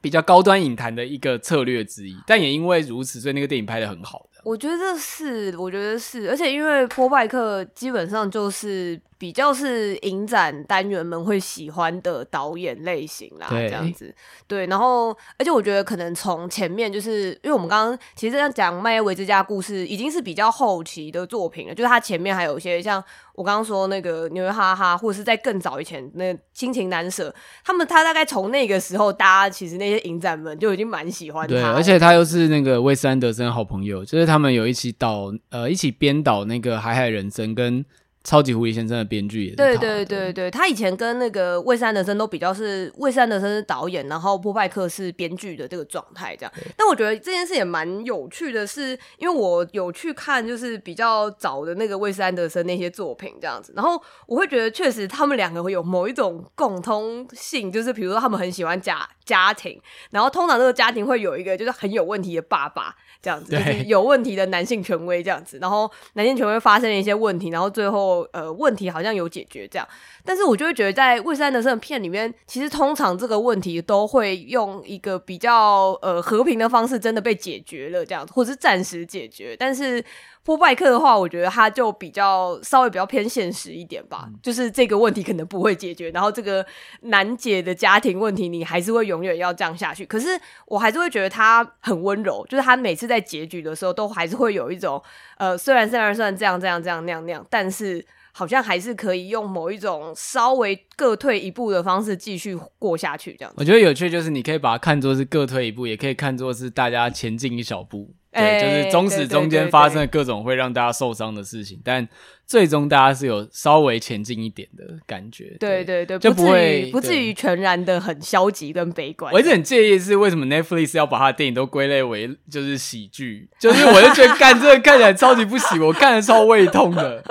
[0.00, 2.16] 比较高端影坛的一个策略之一。
[2.26, 4.40] 但也因为如此，所以那个电影拍的很好的。
[4.44, 8.98] 我觉得是，我觉得是，而且因为波拜克基本上就是。
[9.18, 14.14] 比较是影展单元们会喜欢的导演类型啦，对这样子，
[14.46, 23.02] 对，然后而且我觉得可能从前面就是因为我们刚刚其实这样讲《麦耶维之家》故事已经是比较后期的作品了，就是他前面还有一些像
[23.34, 27.28] 我刚刚说那个《纽约哈哈》，或者是在更早以前那《亲情难舍》，
[27.64, 37.84] 他们他大概从那个时候，大家其实那些影展们就已经蛮喜欢他，对，而且他又是那个韦斯安德森好朋友，就是他们有一起导呃一起编导那个《海海人生》跟。
[38.28, 46.52] 超级狐狸先生的编剧也是，对对对对，他以前跟那个韦斯安德森都比较是韦斯安德森是导演，然后波派克是编剧的这个状态这样。
[46.76, 62.94] 但我觉得这件事也蛮有趣的是，是因为我有去看就是比较早的那个魏斯安德森那些作品这样子，然后我会觉得确实他们两个会有某一种共通性，就是比如说他们很喜欢家家庭，然后通常这个家庭会有一个就是很有问题的爸爸。
[63.20, 69.86] 这样子就是有问题的男性权威这样子，然后男性权威发生了一些问题，然后最后呃问题好像有解决这样，
[70.24, 80.04] 但是我就会觉得在韦斯安德森的片里面，其实通常这个问题都会用一个比较呃和平的方式真的被解决了这样，或者是暂时解决，但是。
[80.48, 86.64] 波拜克的话，我觉得他就比较稍微比较偏现实一点吧，嗯、就是这个问题可能不会解决，然后这个
[87.02, 90.06] 难解的家庭问题，你还是会永远要这样下去。
[90.06, 90.28] 可是
[90.64, 95.02] 我还是会觉得他很温柔，就是他每次在结局的时候，都还是会有一种
[95.36, 103.36] 呃，虽然虽然虽然这样这样这样那样那样，但是好像还是可以用某一种稍微各退一步的方式继续过下去。
[103.38, 108.14] 这样，我觉得有趣就是你可以把它看作是各退一步，也可以看作是大家前进一小步。
[108.30, 112.06] 对，就是中史中间发生了各种会让大家受伤的事情，但
[112.46, 115.56] 最终大家是有稍微前进一点的感觉。
[115.58, 119.32] 对对对，就不会不至于全然的很消极跟悲观。
[119.32, 127.24] 我一直很介意是为什么 Netflix 要把他的电影都归类为就是喜剧，就是我就觉得 干这个看起来超级不喜，我看的超胃痛的。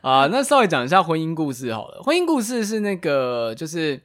[0.00, 2.00] 啊，那稍微讲一下婚姻故事好了。
[2.02, 4.00] 婚姻故事是那个，就是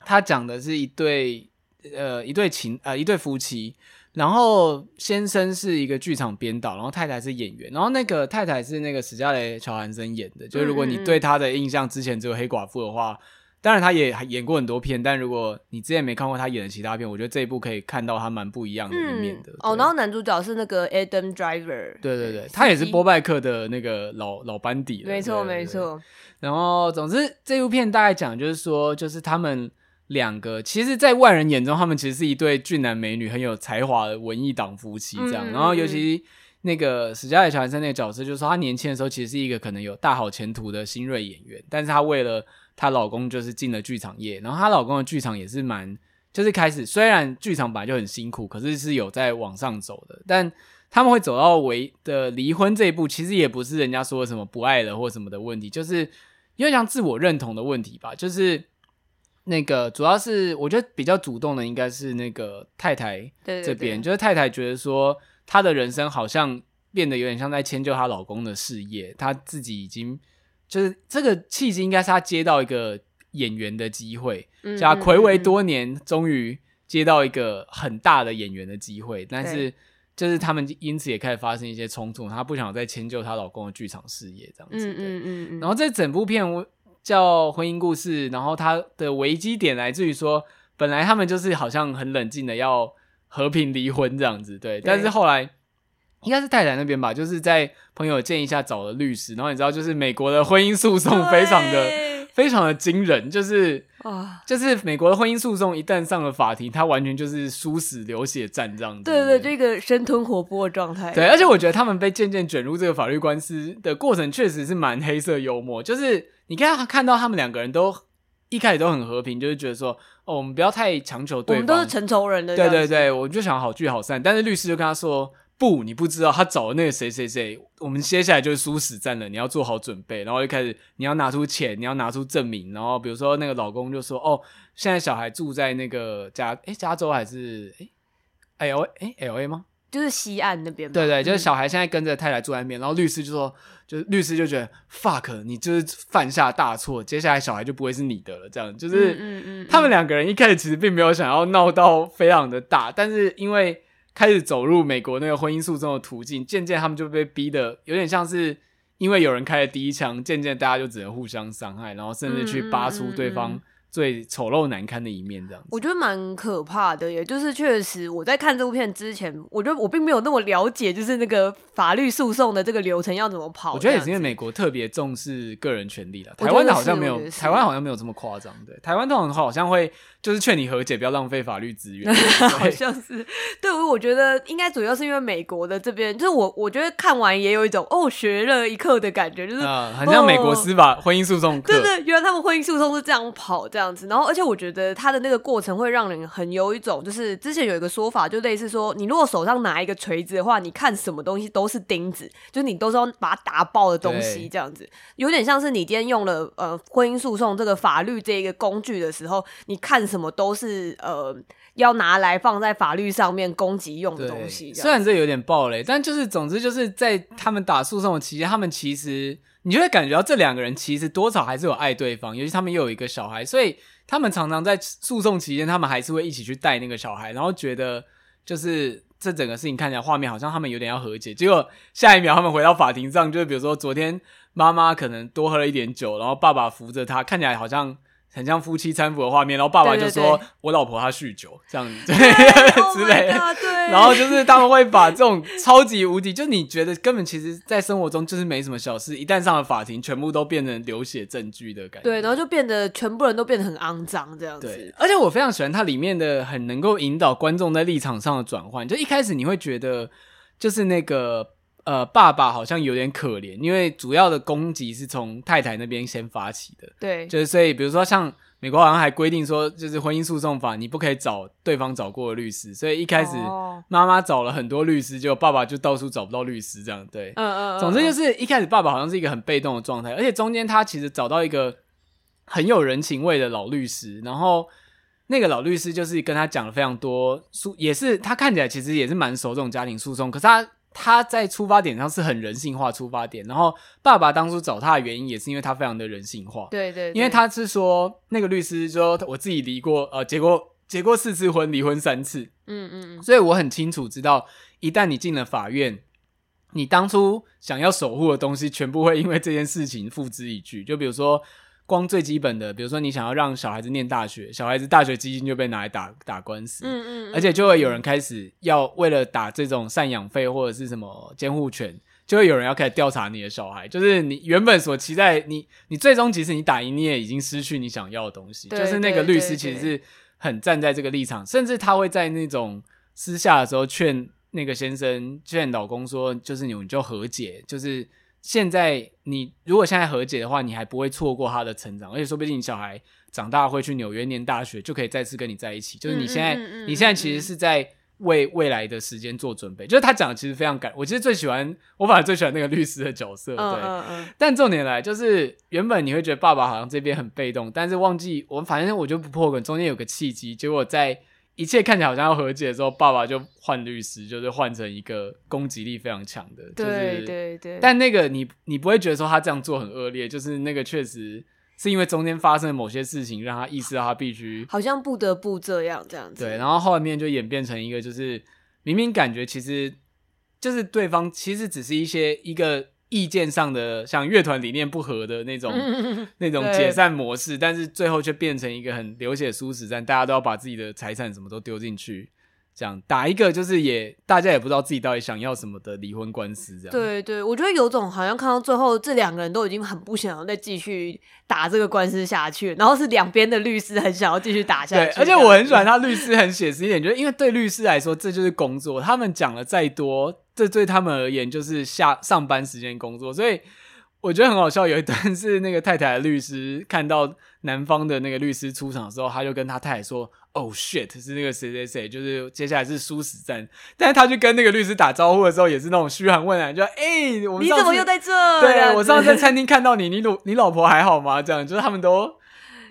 [0.00, 1.48] 他讲的是一对
[1.94, 3.76] 呃一对情呃一对夫妻。
[4.14, 10.46] 然后先生是一个剧场编导，然后太太是演员，然后那个太太是那个史嘉蕾·乔韩森演的。
[10.46, 13.18] 就是如果你对他的印象之前只有黑寡妇的话，
[13.60, 19.50] 当然她也演过很多片，但如果你之前没看过她演的其他片，我觉得这一部可以看到她蛮不一样的一面的。
[19.50, 25.08] 嗯、哦，然后男主角是那个 Adam Driver，对对对，他也是波拜克的那个老老班底了。
[25.08, 26.00] 没错没错。
[26.38, 29.68] 然后总之这部片大概讲就是说，就是他们。
[30.08, 35.50] 两个其实，在外人眼中，他们其实是一对俊男美女、很有才华的文艺党夫妻这样。
[35.50, 36.22] 嗯、然后，尤其
[36.60, 42.44] 那个史嘉蕾·乔安森那个角色，就是说，她年轻的时候其实是一个可能有大好前途的新锐演员，但是她为了
[42.76, 44.40] 她老公，就是进了剧场业。
[44.40, 45.96] 然后，她老公的剧场也是蛮，
[46.34, 50.20] 就是开始虽然剧场本来就很辛苦，可是是有在往上走的。
[50.26, 50.52] 但
[50.90, 56.10] 他们会走到为的离婚这一步，其实也不是人家说什么不爱了或什么的问题，就是
[56.56, 58.64] 因为像自我认同的问题吧，就是。
[59.46, 65.14] 那个主要是我觉得比较主动的应该是那个太太这边，就是太太觉得说
[65.46, 70.18] 她的人生好像变得有点像在迁就她老公的事业，她自己已经
[70.66, 72.98] 就是这个契机应该是她接到一个
[73.32, 79.70] 演员的机会，叫她睽违多年终于接到一个很大的演员的机会，但是
[80.16, 86.66] 就是他们因此也开始发生一些冲突，她不想再迁就她老公的剧场事业这样子，嗯嗯嗯嗯，然后这整部片我。
[87.04, 90.42] 叫婚姻故事，然后它的危机点来自于说，
[90.78, 92.94] 本来他们就是好像很冷静的要
[93.28, 94.80] 和平离婚这样子，对。
[94.80, 95.50] 对，但是后来
[96.22, 101.90] 应该是太太那边吧，就是在朋友建议下找了律师，然后你知道，就是美国的婚姻诉讼非常的
[102.32, 109.04] 非常的惊人，就是啊，就是美国的婚姻诉讼一旦上了法庭，它完全就是殊死流血战这样子。
[109.04, 111.12] 对对，对，这个生吞活剥的状态。
[111.12, 116.30] 对，而且我觉得他们被渐渐卷入这个法律官司的过程，确实是蛮黑色幽默，就是。
[116.46, 117.94] 你看，看到他们两个人都
[118.50, 121.56] 一开始都很和平，就是觉得说，哦，我们不要太强求对方。
[121.56, 122.54] 我们都是成仇人的。
[122.56, 124.22] 对对对，我就想好聚好散。
[124.22, 130.22] 但是律师就跟他说，不，你不知道，他找的那个谁谁谁，我们接下来就是殊死战了，你要做好准备。
[130.24, 132.72] 然后就开始，你要拿出钱，你要拿出证明。
[132.72, 134.40] 然后比如说那个老公就说，哦，
[134.74, 137.90] 现在小孩住在那个加，诶，加州还是诶
[138.58, 139.64] ，L A，诶，L A 吗？
[139.94, 140.90] 就是西岸那边。
[140.90, 143.54] 对对，就是小孩现在跟着太太住在那边，然后律师就说，
[143.86, 148.48] 就是律师就觉得 fuck，你就是犯下大错，接下来小孩就不会是你的了。
[148.48, 153.82] 这样就是，嗯嗯嗯，他们两个人一开始其实并没有想要闹到非常的大，但是因为
[154.14, 158.56] 开始走入美国那个婚姻诉讼的途径，渐渐他们就被逼的有点像是。
[158.98, 163.60] 因为有人开了第一枪，渐渐大家就只能互相伤害，然后甚至去扒出对方
[163.94, 165.68] 最丑陋难堪的一面，这样子。
[165.70, 173.74] 我觉得蛮可怕的，也就是确实我在看这部片之前，我觉得我并没有那么了解，就是那个法律诉讼的这个流程要怎么跑。
[173.74, 178.52] 我觉得也是因为美国特别重视个人权利了，台湾的好像没有，台湾好像没有这么夸张。
[178.66, 179.92] 对，台湾通常好像会。
[180.24, 182.10] 就是劝你和解，不要浪费法律资源。
[182.58, 183.26] 好像是，
[183.60, 191.74] 对，我觉得应该主要是因为美国的这边，就是我我觉得看完也有一种哦学了一课的感觉，就是很像美国司法婚姻诉讼课。
[191.74, 210.04] 对对，原来他们婚姻诉讼是这样跑这样子，然后而且我觉得他的那个过程会让人很有一种，就是之前有一个说法，就类似说，你如果手上拿一个锤子的话，你看什么东西都是钉子，就是你都是要把它打爆的东西这样子，有点像是你今天用了呃婚姻诉讼这个法律这一个工具的时候，你看。
[210.04, 211.34] 什么都是呃
[211.74, 214.72] 要拿来放在法律上面攻击用的东西。
[214.72, 228.04] 虽然这有点暴雷，但就是总之就是在他们打诉讼的期间，他们其实你就会感觉到这两个人其实多少还是有爱对方，尤其他们又有一个小孩，所以他们常常在诉讼期间，他们还是会一起去带那个小孩，然后觉得
[228.46, 234.20] 就是这整个事情看起来画面好像他们有点要和解，结果下一秒他们回到法庭上，就是比如说昨天
[234.52, 237.96] 妈妈可能多喝了一点酒，然后爸爸扶着他，看起来好像。
[238.34, 242.16] 很像夫妻搀扶的画面，然后爸爸就说：“对对对，我老婆她酗酒，这样子 对
[242.92, 243.38] 之类的。
[243.38, 243.56] Oh
[243.92, 252.10] ”然后就是他们会把这种超级无敌，就你觉得根本其实，在生活中就是没什么小事，一旦上了法庭，全部都变成流血证据的感觉。
[252.10, 254.66] 对，然后就变得全部人都变得很肮脏这样子。
[254.66, 258.88] 对，而且我非常喜欢它里面的很能够引导观众在立场上的转换。
[258.88, 260.10] 就一开始你会觉得，
[260.58, 261.54] 就是那个。
[261.84, 266.90] 呃，爸爸好像有点可怜，因为主要的攻击是从太太那边先发起的。
[266.98, 272.74] 对，就是所以，比如说像美国好像还规定说，就是婚姻诉讼法，你不可以找对方找过的律师。
[272.74, 273.36] 所以一开始
[273.88, 277.34] 妈妈找了很多律师，结果爸爸就到处找不到律师，这样对。
[277.36, 277.78] 嗯嗯。
[277.78, 281.76] 总之就是一开始爸爸好像是一个很被动的状态，而且中间他其实找到一个
[282.46, 284.66] 很有人情味的老律师，然后
[285.26, 290.66] 那个老律师就是跟他讲了非常多诉，也是他看起来其实也是蛮熟这种家庭诉讼，可是他。
[290.94, 296.68] 他在出发点上是很人性化出发点，然后爸爸当初找他的原因也是因为他非常的人性化。
[296.70, 302.48] 对对，因为他是说那个律师说我自己离过呃结过结过四次婚，离婚三次。
[302.68, 304.46] 嗯嗯，所以我很清楚知道，
[304.80, 305.98] 一旦你进了法院，
[306.72, 310.82] 你当初想要守护的东西全部会因为这件事情付之一炬。
[310.82, 311.42] 就比如说。
[311.86, 321.94] 光最基本的，比如说你想要让小孩子念大学，小孩子大学基金就被拿来打打官司，嗯嗯，嗯，而且就会有人开始要为了打这种赡养费或者是什么监护权，
[322.26, 328.70] 就会有人要开始调查你的小孩，就是你原本所期待你，你最终即使你打赢，你也已经失去你想要的东西。
[328.70, 330.00] 就是那个律师其实是
[330.38, 332.82] 很站在这个立场，甚至他会在那种
[333.14, 338.08] 私下的时候劝那个先生劝老公说，就是你们就和解，就是。
[338.44, 343.00] 现在你如果现在和解的话，你还不会错过他的成长，而且说不定你小孩
[343.32, 345.96] 长大会去纽约念大学，就可以再次跟你在一起。
[345.96, 349.86] 就是你现在，嗯嗯嗯嗯、你现在其实是在为未来的时间做准备。
[349.86, 353.56] 就是他讲的其实非常感，我其实最喜欢，我反而最喜欢那个律师的角色。
[353.56, 361.18] 对，但重点来就是，原本你会觉得爸爸好像这边很被动，但是忘记我，反正我就不破梗，中间有个契机，结果在。
[361.56, 367.78] 一切看起来好像要和解的时候，爸爸就换律师，就是换成一个攻击力非常强的，就是对对对。
[367.80, 371.44] 但那个你你不会觉得说他这样做很恶劣，就是那个确实
[371.78, 376.44] 是因为中间发生了某些事情，让他意识到他必须好像不得不这样这样子。
[376.44, 378.42] 对，然后后面就演变成一个，就是
[378.82, 379.94] 明明感觉其实
[380.60, 382.93] 就是对方其实只是一些一个。
[383.14, 385.72] 意见上的像乐团理念不合的那种
[386.38, 392.28] 那种解散模式，但是最后却变成一个很流血殊死战，大家都要把自己的财产什么都丢进去，
[392.74, 396.90] 这样打一个就是也大家也不知道自己到底想要什么的离婚官司，这样。
[396.90, 405.14] 对对，我觉得有种好像看到最后这两个人都已经很不想要再继续打这个官司下去，然后是两边的律师很想要继续打下去。
[405.14, 410.40] 对，而且我很喜欢他律师很写实一点，就是因为对律师来说这就是工作，他们讲了再多。
[410.54, 413.60] 这对他们而言就是下上班时间工作，所以
[414.20, 414.86] 我觉得很好笑。
[414.86, 428.60] 有一段是那个太太的律师看到男方的那个律师出场的时候，他就跟他太太说：“Oh shit，是那个谁谁谁，就是接下来是殊死战。”但是他去跟那个律师打招呼的时候，也是那种嘘寒问暖，就说：“哎、欸，我们你怎么又在这？
[428.60, 431.42] 对啊，我上次在餐厅看到你，你老你老婆还好吗？
[431.42, 432.32] 这样就是他们都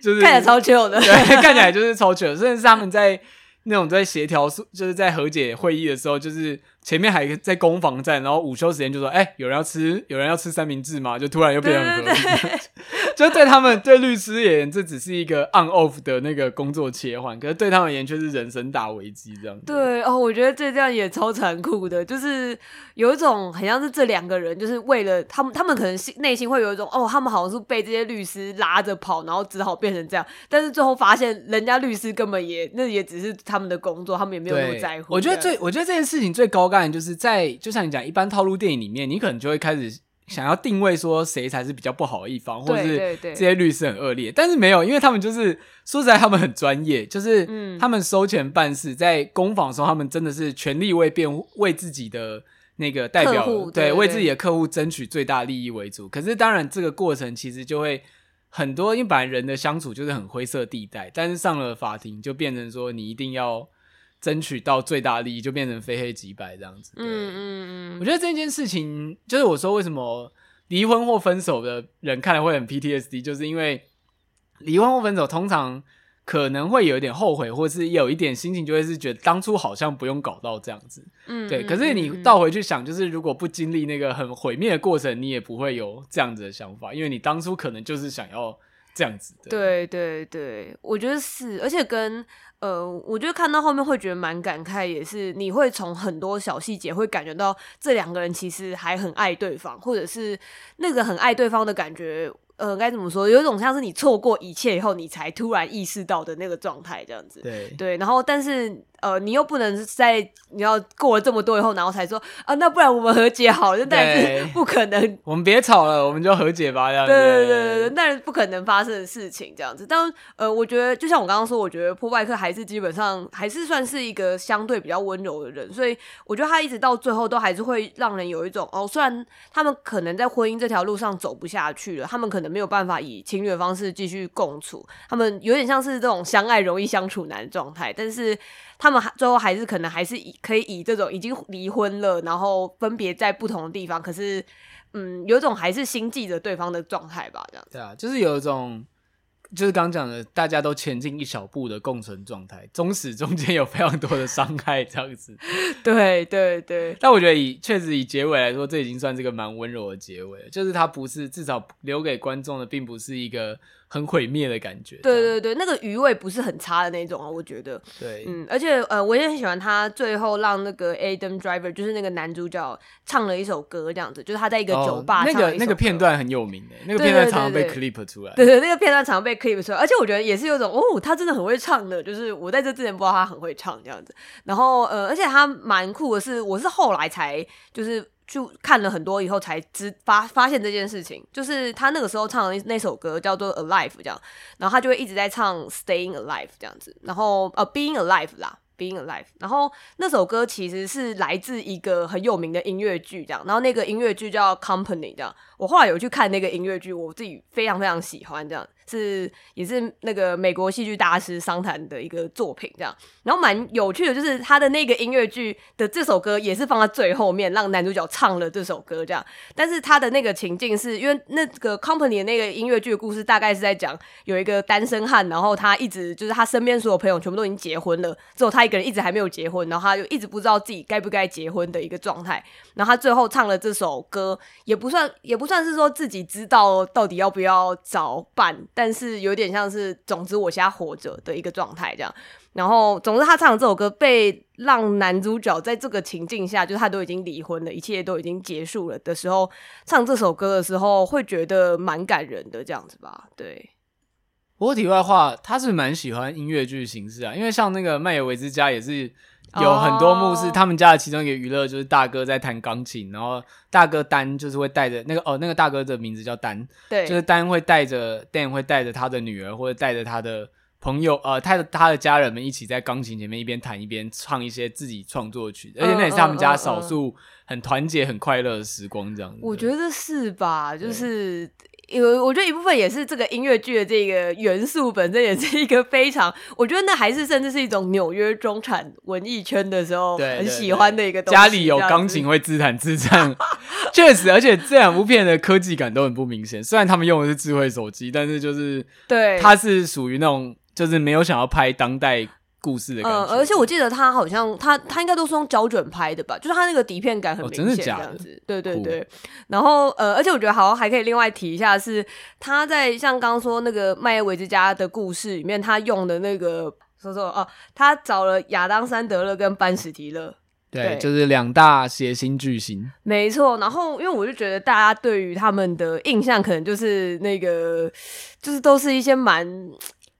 [0.01, 3.21] 就是看起来超糗的，对，看起来就是超糗，甚至是他们在。
[3.63, 12.49] 那种在协调，就是在和解会议的时候，就是前面还在攻防战，然后午休时间就说：“哎、有人要吃，有人要吃三明治吗？”就突然又变成和平。
[13.17, 19.33] 就对他们对律师而言，这只是一个 on off 的那个工作切换，可是对他们而言却是人生大危机。
[19.41, 19.65] 这样子。
[19.65, 22.57] 对哦，我觉得这这样也超残酷的，就是
[22.95, 30.25] 有一种很像是这两个人，就是为了他们，他们可能心内心会有一种哦，他们好像是被这些律师拉着跑，然后只好变成这样。
[30.49, 35.13] 但是最后发现，人家律师根本也那也只是他们的工作，他们也没有那么在乎。
[35.13, 39.99] 我觉得最，我觉得这件事情最高干的就是在，就像你讲，一般套路电影里面，你可能就会开始。
[40.27, 47.45] 想要定位说谁才是比较不好的一方，或者是这些律师很恶劣，但是没有，因为他们就是说实在，他们很专业，就是
[47.79, 52.43] 他们收钱办事，在攻防的时候，他们真的是全力为辩，为自己的
[52.77, 56.07] 那个代表，对，为自己的客户争取最大利益为主。
[56.07, 58.01] 可是当然，这个过程其实就会
[58.49, 63.67] 很多，因为本来人的相处就是很灰色地带，但是上了法庭就变成说你一定要。
[64.23, 66.93] 争取到最大利益，就变成非黑即白这样子。
[66.95, 70.31] 嗯嗯嗯，我觉得这件事情就是我说为什么
[70.69, 73.83] 离婚或分手的人看了会很 PTSD，就是因为
[74.59, 75.83] 离婚或分手通常
[76.23, 81.05] 可能会有一点后悔，或是有一点心情就会是觉得当初好像不用搞到这样子。
[81.27, 81.61] 嗯，对。
[81.65, 88.57] 可是你倒回去想，就是如果不经历那个很毁灭的过程，你也不会有这样子的想法，因为你当初可能就是想要
[88.95, 89.49] 这样子的。
[89.49, 92.25] 对对对，我觉得是，而且跟。
[92.63, 100.39] 呃，我觉得看到后面会觉得蛮感慨，也是你会从很多小细节会感觉到这两个人其实还很爱对方，或者是
[100.77, 102.31] 那个很爱对方的感觉。
[102.55, 103.27] 呃，该怎么说？
[103.27, 107.41] 有一种像是你错过一切以后，你才突然意识到的那个状态，这样子。
[107.41, 108.81] 对对，然后但是。
[109.03, 115.03] 呃，你又不能在你要过了这么多以后，然后才说啊，那不然我们和解好了，但是不可能。
[115.25, 117.11] 我们别吵了，我们就和解吧，这样子。
[117.11, 119.85] 对对对对，那是不可能发生的事情，这样子。
[119.85, 138.37] 但呃，我觉得就像我刚刚说，我觉得破败克还是基本上还是算是一个相对比较温柔的人，所以我觉得他一直到最后都还是会让人有一种哦，虽然他们可能在婚姻这条路上走不下去了，他们可能没有办法以情侣的方式继续共处，他们有点像是这种相爱容易相处难的状态，但是。
[138.83, 144.43] 他们最后还是可能还是以可以以这种已经离婚了，然后分别在不同的地方，可是
[144.93, 147.71] 嗯，有一种还是心记着对方的状态吧，这样子。
[147.71, 148.85] 对啊，就是有一种。
[149.55, 155.37] 就是刚讲的，大家都前进一小步的共存状态，纵使中间有非常多的伤害，这样子。
[155.83, 160.49] 对对对，但我觉得以确实以结尾来说，这已经算是个蛮温柔的结尾了。
[160.49, 163.59] 就是它不是至少留给观众的，并不是一个
[163.93, 164.95] 很毁灭的感觉。
[165.03, 167.79] 对对对，那个余味不是很差的那种啊，我觉得。
[167.99, 178.33] 对，嗯，而且呃，我也很喜欢他最后让那个 Adam Driver，就是那个男主角唱了一首歌，这样子，就是他在一个酒吧那个那个片段很有名的，那个片段常常被 clip 出来。
[178.33, 179.77] 对对，对，那个片段常常被 clip 出来。
[179.77, 184.15] 而且我觉得也是有种哦，他真的很会唱的，就是我在这之前不知道他很会唱这样子。
[184.45, 194.19] 然后呃，而且他蛮酷的是，我是后来才就是就看了很多以后才知发发现这件事情，就是他那个时候唱的那首歌叫做 Alive 这样，
[194.57, 198.59] 然后他就会一直在唱 Staying Alive 这样子，然后呃 Being Alive 啦。
[198.75, 205.33] Being Alive，然后那首歌其实是来自一个很有名的音乐剧，这样，然后那个音乐剧叫 Company，这样。
[205.59, 212.93] 我后来有去看那个音乐剧，我自己非常非常喜欢，这样是也是那个美国戏剧大师桑坦的一个作品，这样。
[213.21, 219.23] 然后蛮有趣的，就是他的那个音乐剧的这首歌也是放在最后面，让男主角唱了这首歌，这样。
[219.53, 228.63] 但是他的那个情境是因为那个 Company 的那个音乐剧的故事，大概是在讲有一个单身汉，然后他一直就是他身边所有朋友全部都已经结婚了，只有他。
[228.63, 232.41] 一个人一直还没有结婚，然后他就一直不知道自己该不该结婚的一个状态。
[232.75, 242.13] 然后他最后唱了这首歌，也不算也不算是说自己知道到底要不要找伴，但是有点像是总之我现在活着的一个状态这样。
[242.53, 249.49] 然后总之他唱的这首歌被让男主角在这个情境下，就是他都已经离婚了，一切都已经结束了的时候，
[249.85, 253.29] 唱这首歌的时候会觉得蛮感人的这样子吧？
[253.35, 253.71] 对。
[254.55, 259.11] 不过题外话，他是蛮喜欢音乐剧形式啊，因为像那个麦尔维兹家也是
[259.61, 270.49] 有很多幕是他们家的其中一个娱乐，就是大哥在弹钢琴，然后大哥丹就是会带着那个哦，那个大哥的名字叫丹，对，就是丹会带着 Dan 会带着他的女儿或者带着他的
[270.81, 279.39] 朋友，呃，他的他的家人们一起在钢琴前面一边弹一边唱一些自己创作曲子，而且那也是他们家少数很团结很快乐的时光，这样子。
[279.43, 281.49] 我觉得是吧，就是。
[281.87, 291.35] 因为我觉得一部分也是这个音乐剧的这个元素本身也是一个非常，我觉得那还是甚至是一种纽约中产文艺圈的时候很喜欢的一个东西。
[291.35, 293.35] 家里有钢琴会自弹自唱，
[293.93, 296.63] 确实，而且这两部片的科技感都很不明显。
[296.63, 302.27] 虽然他们用的是智慧手机，但是就是对，它是属于那种就是没有想要拍当代
[302.63, 303.17] 故事的感觉。
[303.17, 308.05] 嗯，而且我记得他好像他他应该都是用胶卷拍的吧，就是他那个底片感很明显，这样子。
[308.07, 308.41] 哦，真的假的？
[308.47, 309.07] 对对对。
[309.49, 312.03] 然后呃，而且我觉得好像还可以另外提一下，是
[312.39, 317.45] 他在像刚刚说那个麦耶维之家的故事里面，他用的那个说说哦，
[317.75, 320.33] 他找了亚当·山德勒跟班史提勒。
[320.71, 323.59] 对，对，就是两大谐星巨星，没错。
[323.59, 327.87] 然后，因为我就觉得大家对于他们的印象，可能就是那个，
[328.41, 329.47] 就是都是一些蛮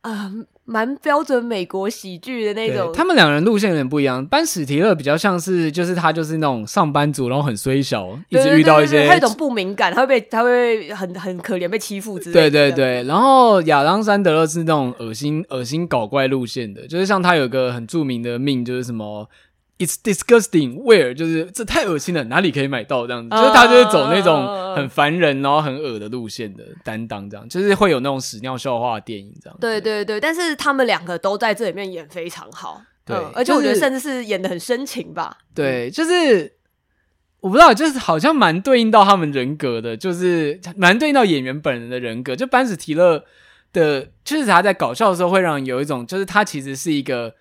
[0.01, 0.31] 啊
[0.65, 2.91] 蛮标准美国喜剧的那种。
[2.93, 4.25] 他们两个人路线有点不一样。
[4.25, 12.49] 班史提勒比较像是，就是他就是那种上班族，然后很衰小，一直遇到一些，他有一种不敏感，他会被他会很很可怜，被欺负之类的。
[12.49, 13.03] 对对对。
[13.03, 19.27] 然后亚当·山德勒是那种恶心恶心搞怪路线的，就是像他有个很著名的命，就是什么。
[19.79, 20.75] It's disgusting.
[20.83, 23.35] Where 就是这太恶心了，哪里可以买到这样子？
[23.35, 29.57] 就是他就是走那种很烦人，然后很恶的路线的担当，这样就是会有那种屎尿笑话的电影这样。
[29.59, 35.39] 对对对，但是他们两个都在这里面演非常好，对，嗯、而且我觉得甚至是演的很深情吧。
[35.55, 36.53] 对，就是
[37.41, 42.35] 我不知道，就是好像蛮对应到他们人格的，就是蛮对应到演员本人的人格。
[42.35, 43.25] 就班史提勒
[43.73, 47.33] 的，就是他在搞笑的时候会让人有一种，就是他其实是一个。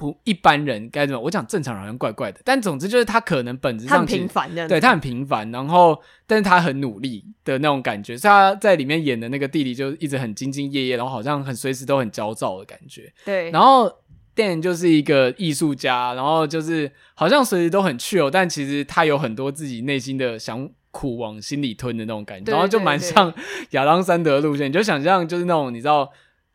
[0.00, 1.20] 不一般人该怎么？
[1.20, 8.16] 我讲正常人好像怪怪的，但总之就是他可能本质上很平凡的，对他很平凡，然后但是他很努力的那种感觉。
[8.16, 13.12] 所以他在里面演的那个弟弟就一直很兢兢业业，然后好像很随时都很焦躁的感觉。
[13.26, 13.92] 对，然后
[14.34, 23.34] Dan 就是一个艺术家，然后就是好像随时都很 chill，但其实他有很多自己内心的想苦往心里吞的那种感觉，然后就蛮像
[23.72, 24.70] 亚当·山德的路线。
[24.70, 26.10] 你就想象就是那种你知道。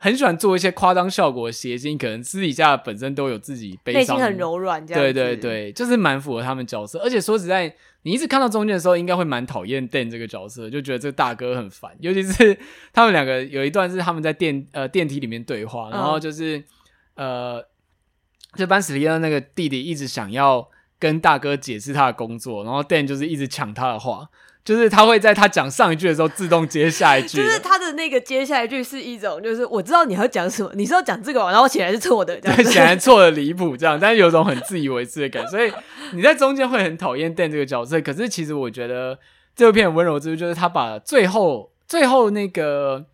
[0.06, 5.12] 很喜欢做一些夸张效果的谐星，可能私底下本身都有自己悲伤，内心很柔软，这样子。
[5.12, 7.00] 对对对，就是蛮符合他们角色。
[7.00, 11.92] 而且说实在，你一直看到中间的时候，应该会蛮讨厌 Dan 这个角色，就觉得这个大哥很烦。
[12.02, 12.56] 尤其是
[12.94, 16.60] 他们两个有一段是他们在电呃电梯里面对话，然后就是、
[17.16, 17.66] 嗯、呃，
[18.56, 24.30] 就班史提勒那个弟弟一直想要跟大哥解释他的工作，然后 Dan 就是一直抢他的话。
[24.66, 35.72] 就是他会在他讲上一句的时候自动接下一句，就是他的那个接下一句是一种，就是我知道你要讲什么，你是要讲这个，然后显然是错的，对，显然错的离谱这样，但是有种很自以为是的感觉， 所以
[36.14, 38.02] 你在中间会很讨厌 Dan 这个角色。
[38.02, 39.20] 可是其实我觉得
[39.56, 43.06] 这部片温柔之处就是他把最后最后那个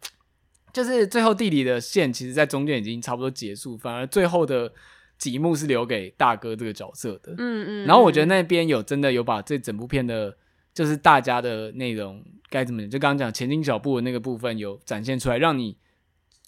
[0.72, 4.72] 就是最后弟弟的线，其实在中间已经差不多结束，反而最后的
[5.18, 7.34] 几幕是留给大哥这个角色的。
[7.38, 10.38] 嗯嗯，然后我觉得那边有真的有把这整部片的。
[10.74, 12.90] 就是大家的内容该怎么讲？
[12.90, 15.78] 就刚刚讲前进脚步的那个部分有展现出来，让你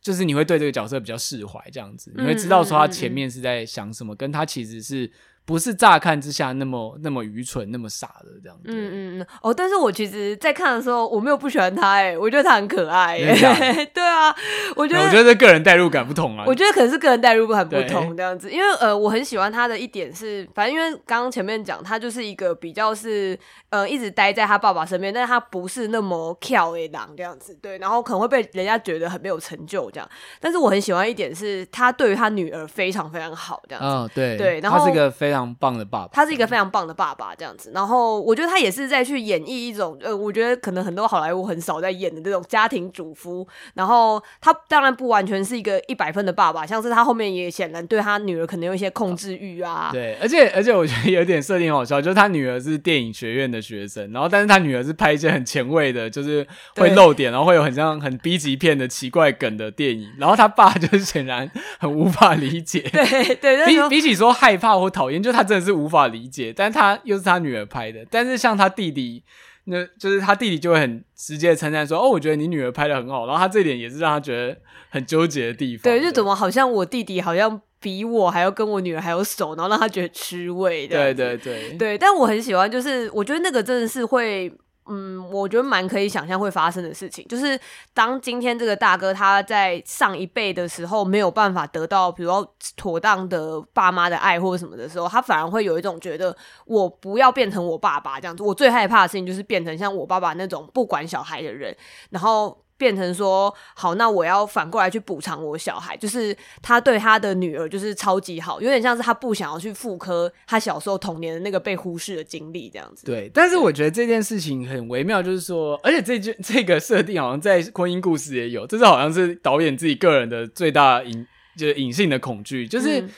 [0.01, 5.11] 就是你会对这个角色比较释怀，这样子，你会知道说他前面是在想什么，跟他其实是。
[5.45, 8.63] 不是乍看之下那么那么愚蠢、那么傻的这样子。
[8.65, 9.27] 嗯嗯嗯。
[9.41, 13.85] 哦，但是我其实，在看的时候，我没有不喜欢他，哎，我觉得他很可爱，哎。
[13.93, 14.33] 对啊，
[14.75, 15.03] 我觉得。
[15.03, 16.45] 我觉得这个人代入感不同啊。
[16.47, 23.37] 我觉得可能是个人代入感不同这样子，因为呃，我很喜欢他的一点是，反正因为刚刚前面讲，他就是一个比较是
[23.69, 30.09] 呃一直待在他爸爸身边，但是他不是那么跳的狼这样子，对，然后可能会被人家觉得很没有成就这样。
[30.39, 33.87] 但是我很喜欢一点是，他对于他女儿非常非常好这样子。
[33.87, 35.43] 嗯，对对，然后他是个非常。
[35.43, 37.71] 非常棒的爸爸，他是一个非常棒的爸爸，这样子。
[37.73, 43.45] 然后我觉得他也是在去演绎一种，呃，我觉得可能很多好莱坞很少在演的这种家庭主夫。
[43.73, 49.89] 然后他当然不完全是一个一百分的爸爸，像是他后面也显然对他女儿可能有一些控制欲啊。
[49.91, 60.13] 对，而且而且我觉得有点设定好笑，就是他女儿是电影学院的学生，然后但是他女儿是拍一些很前卫的，就是会露点，然后会有很像很 B 级片的奇怪梗的电影。
[60.19, 62.81] 然后他爸就是显然很无法理解。
[62.93, 66.03] 对对，比比起说害怕或讨厌，就他真的是无法。
[66.03, 69.23] 理解，但他又是他女儿拍的，但是像他弟弟，
[69.63, 74.57] 那就是他弟弟就会很直接称赞说：“哦，我觉得你女儿拍的很好。”然后他这一点也是让他觉得
[74.91, 75.83] 很纠结的地方。
[75.83, 80.97] 对，就怎么好像我弟弟好像比我还要跟我女儿还要熟，然后让他觉得吃味的。
[80.97, 84.53] 对对对对，但我很喜欢，就是我觉得那个真的是会。
[84.87, 87.59] 嗯，我觉得蛮可以想象会发生的事情，就是
[87.93, 98.43] 当今天这个大哥他在上一辈的时候没有办法得到，比如说妥当的爸妈的爱或者什么的时候，他反而会有一种觉得我不要变成我爸爸这样子。
[98.43, 101.75] 我最害怕的事情就是变成像我爸爸那种不管小孩的人，
[102.09, 102.62] 然后。
[102.83, 113.05] 变成说好，那我要反过来去补偿我小孩，就是他对他的女儿就是超级好，有点像是他不想要去复刻他小时候童年的那个被忽视的经历这样子。
[113.05, 121.25] 对，但是我觉得这件事情很微妙，就是说，而且这件这个设定好像在婚姻故事也有，这是好像是导演自己个人的最大隐
[121.57, 122.99] 就是隐性的恐惧，就是。
[122.99, 123.09] 嗯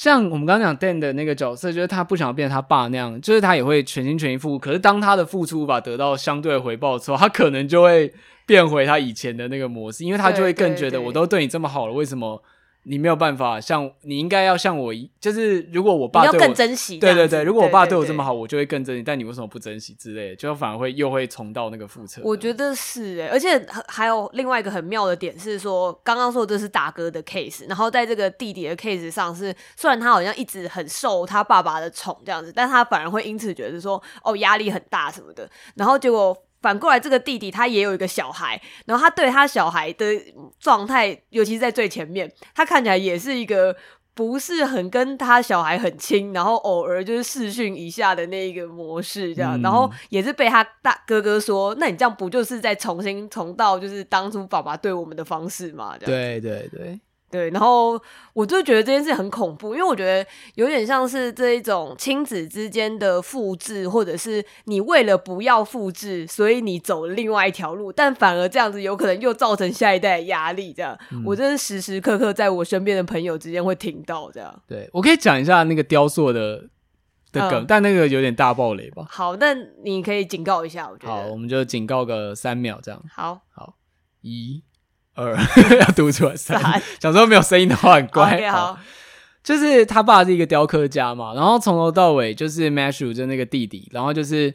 [0.00, 4.58] 像我们刚刚讲 Dan 的那个角色，就是他不想要变成他爸那样，就是他也会全心全意付出。
[4.58, 8.10] 可是当他的付出无法得到相对的回报的时候，他可能就会
[8.46, 12.42] 变回他以前的那个模式，因为他就会更觉得我都对你这么好了，为什么
[12.84, 19.02] 你没有办法像你应该要像我一，就是如果我爸对我要更珍惜，对对对，如果我爸对我这么好，我就会更珍惜。
[19.02, 22.22] 但你为什么不珍惜之类的，就反而会又会重蹈那个覆辙。
[22.24, 36.36] 我觉得是诶，而且还有另外一个很妙的点是说，刚刚说这是大哥的 case，然后在这个弟弟的 case 上是，虽然他好像一直很受他爸爸的宠这样子，但他反而会因此觉得说哦压力很大什么的，然后结果。
[36.60, 40.06] 反过来，这个弟弟他也有一个小孩，然后他对他小孩的
[40.58, 43.74] 状态，尤其是在最前面，他看起来也是一个
[44.14, 55.96] 不是很跟他小孩很亲，然后偶尔就是视讯一下的那一个模式，这样，嗯、然后也是被他大哥哥说，那你这样不就是在重新重到就是当初爸爸对我们的方式吗？
[55.98, 57.00] 对对对。
[57.30, 58.00] 对，然后
[58.32, 70.72] 我就觉得这件事很恐怖，因为我觉得有点像是这一种亲子之间的复制，或者是你为了不要复制，所以你走了另外一条路，但反而这样子有可能又造成下一代的压力。
[70.72, 74.62] 这样，嗯、我真是时时刻刻在我身边的朋友之间会听到这样。
[74.66, 76.68] 对，我可以讲一下那个雕塑的
[77.30, 79.06] 的梗，嗯、但那个有点大暴雷吧？
[79.08, 79.54] 好，那
[79.84, 81.12] 你可以警告一下，我觉得。
[81.12, 83.00] 好，我们就警告个三秒这样。
[83.14, 83.74] 好，好，
[84.22, 84.64] 一。
[85.14, 85.36] 二
[85.80, 86.60] 要读出来三，
[87.00, 88.40] 小时候没有声音的话很乖。
[88.40, 88.78] Okay, 好，
[89.42, 94.54] 就是他爸是一个雕刻家嘛，然后从头到尾就是 Matthew 就那个弟弟，然后就是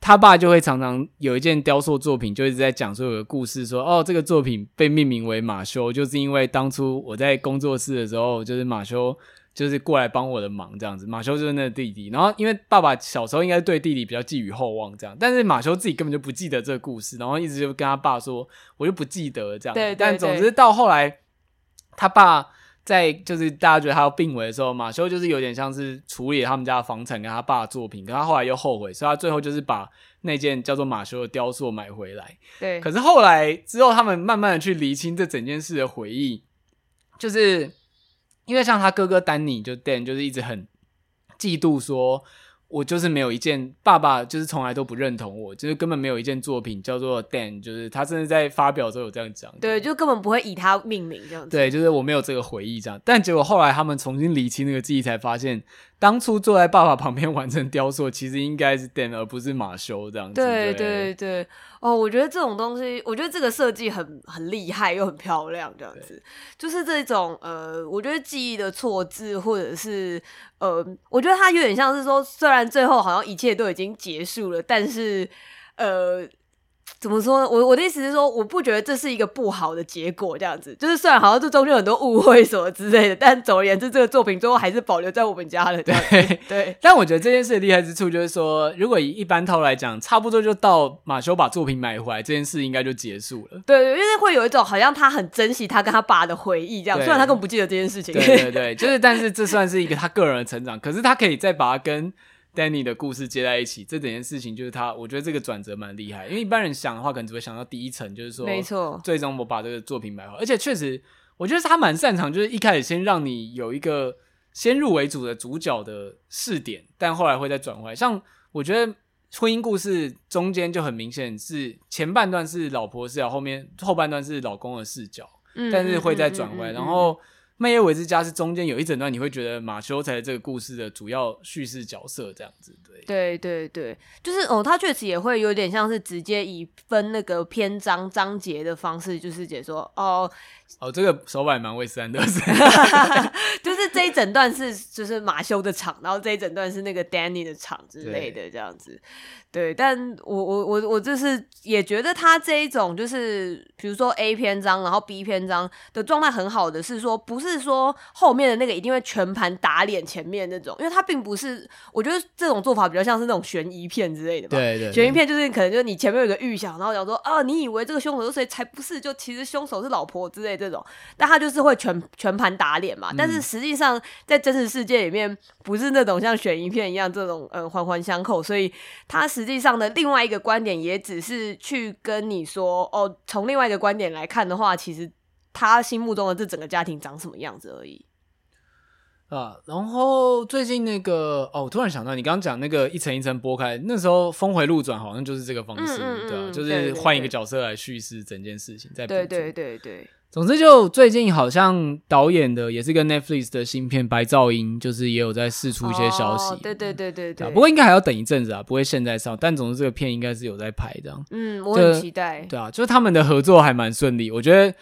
[0.00, 9.16] 他爸就会常常有一件雕塑作品，就一直在讲说有个故事說，说哦这个作品被命名为马修，就是因为当初我在工作室的时候，就是马修。
[9.56, 18.46] 就是过来帮我的忙这样子，马修就是那个弟弟，然后因为爸爸小时候应该对弟弟比较寄予厚望这样，但是马修自己根本就不记得这个故事，然后一直就跟他爸说，
[18.76, 19.72] 我就不记得这样。
[19.72, 21.20] 对，对，对，但总之到后来，
[21.96, 22.46] 他爸
[22.84, 29.88] 在就是大家觉得他要病危的时候，马修就是有点像是处理他们家的房产跟他爸的作品，可他后来又后悔，所以他最后就是把
[30.20, 32.36] 那件叫做马修的雕塑买回来。
[32.60, 36.42] 对，可是后来之后，他们慢慢的去厘清这整件事的回忆，
[37.18, 37.70] 就是。
[38.46, 40.66] 因为像他哥哥丹尼，就 Dan，就是一直很
[41.38, 42.24] 嫉妒，说
[42.68, 55.62] 我就是没有一件，爸爸就是从来都不认同我，就是根本没有一件作品叫做 Dan，就是他甚至在发表的时候有这样讲，对，就根本不会以他命名这样子，对，就是我没有这个回忆这样，但结果后来他们重新理清那个记忆，才发现。
[55.98, 60.34] 当初坐在爸爸旁边完成雕塑，其实应该是 Dan 而不是马修这样子。
[60.34, 61.46] 对对对，
[61.80, 66.22] 哦，我觉得这种东西，我觉得这个设计很很厉害又很漂亮，这样子，
[66.58, 70.22] 就是这种呃，我觉得记忆的错字，或者是
[70.58, 75.28] 呃，我觉得它有点像是说，虽然最后好像一切都已经结束了，但是
[75.76, 76.28] 呃。
[76.98, 77.48] 怎么说呢？
[77.48, 80.74] 我我的意思是说，我不觉得这是一个不好的结果，这样子。
[80.78, 85.82] 就是虽然好像这中间有很多误会什么之类的，但总而言之，这个作品最后还是保留在我们家了。
[85.82, 86.40] 对对。
[86.48, 93.60] 对 但我觉得这件事的厉害之处就是说，如果以一般套来讲，差不多就到马修把作品买回来这件事，应该就结束了。
[93.66, 98.14] 对，因为会有一种好像他很珍惜他跟他爸的回忆这样，虽然他根本不记得这件事情。
[98.14, 102.12] 对对对，就是，但是这算是一个他个人的成长，可是他可以再把它跟。
[102.56, 106.26] Danny 的故事接在一起，这整件事情就是他，我觉得这个转折蛮厉害。
[106.26, 110.38] 因为一般人想的话，可能只会想到第一层，就是说，没错，最终我把这个作品买回来。
[110.40, 111.00] 而且确实，
[111.36, 114.16] 我觉得他蛮擅长，就是一开始先让你有一个
[114.52, 117.94] 先入为主的主角的视点，但后来会再转回来。
[117.94, 118.20] 像
[118.52, 118.94] 我觉得
[119.38, 127.20] 婚姻故事中间就很明显是前半段是老婆视角，后面后半段是老公的视角，嗯、但是会再转回来，嗯嗯嗯嗯、然后。
[127.58, 140.30] 麦耶维之家是中间有一整段，你会觉得马修才是这个故事的主要叙事角色，这样子，对，对，对，对，就是哦，他确实也会有点像是直接以分那个篇章章节的方式，就是解说哦，
[140.80, 142.42] 哦，这个手法蛮卫斯安德森，
[143.64, 149.00] 就是这一整段是就是马修的场，然后这一整段是那个 Danny 的场之类的这样子。
[149.52, 164.56] 对，但我我我我就是也觉得他这一种就是，比如说 A 篇章，然后 B 篇章的状态很好的是说，不是说后面的那个一定会全盘打脸前面那种，因为他并不是，我觉得这种做法比较像是那种悬疑片之类的吧。
[164.56, 170.84] 对，对对，悬疑片就是可能就是你前面有个预想，然后讲说啊，你以为这个凶手是谁，才不是，就其实凶手是老婆之类这种，
[171.16, 173.12] 但他就是会全全盘打脸嘛。
[173.16, 178.72] 但是实际上在真实世界里面，不是那种像悬疑片一样这种嗯环环相扣，所以
[179.06, 179.24] 他。
[179.36, 185.10] 实际上的另外一个观点，也只是去跟你说哦，从另外一个观点来看的话，其实
[185.58, 188.04] 他心目中的这整个家庭长什么样子而已
[189.28, 189.56] 啊。
[189.64, 200.06] 然后最近那个哦，我突然想到，你刚刚讲那个一层一层剥开，那时候峰回路转，好像就是这个方式，嗯嗯嗯对啊，就是换一个角色来叙事整件事情，在对对对对。
[200.28, 206.52] 总之，就最近好像导演的也是跟 Netflix 的新片《白噪音》，就是也有在释出一些消息。
[206.52, 207.48] 哦、对对对对对。
[207.52, 209.38] 不过应该还要等一阵子啊，不会现在上。
[209.40, 211.24] 但总之，这个片应该是有在拍这样。
[211.30, 212.40] 嗯，我很期待。
[212.50, 214.30] 对啊，就是他们的合作还蛮顺利。
[214.30, 214.74] 我觉得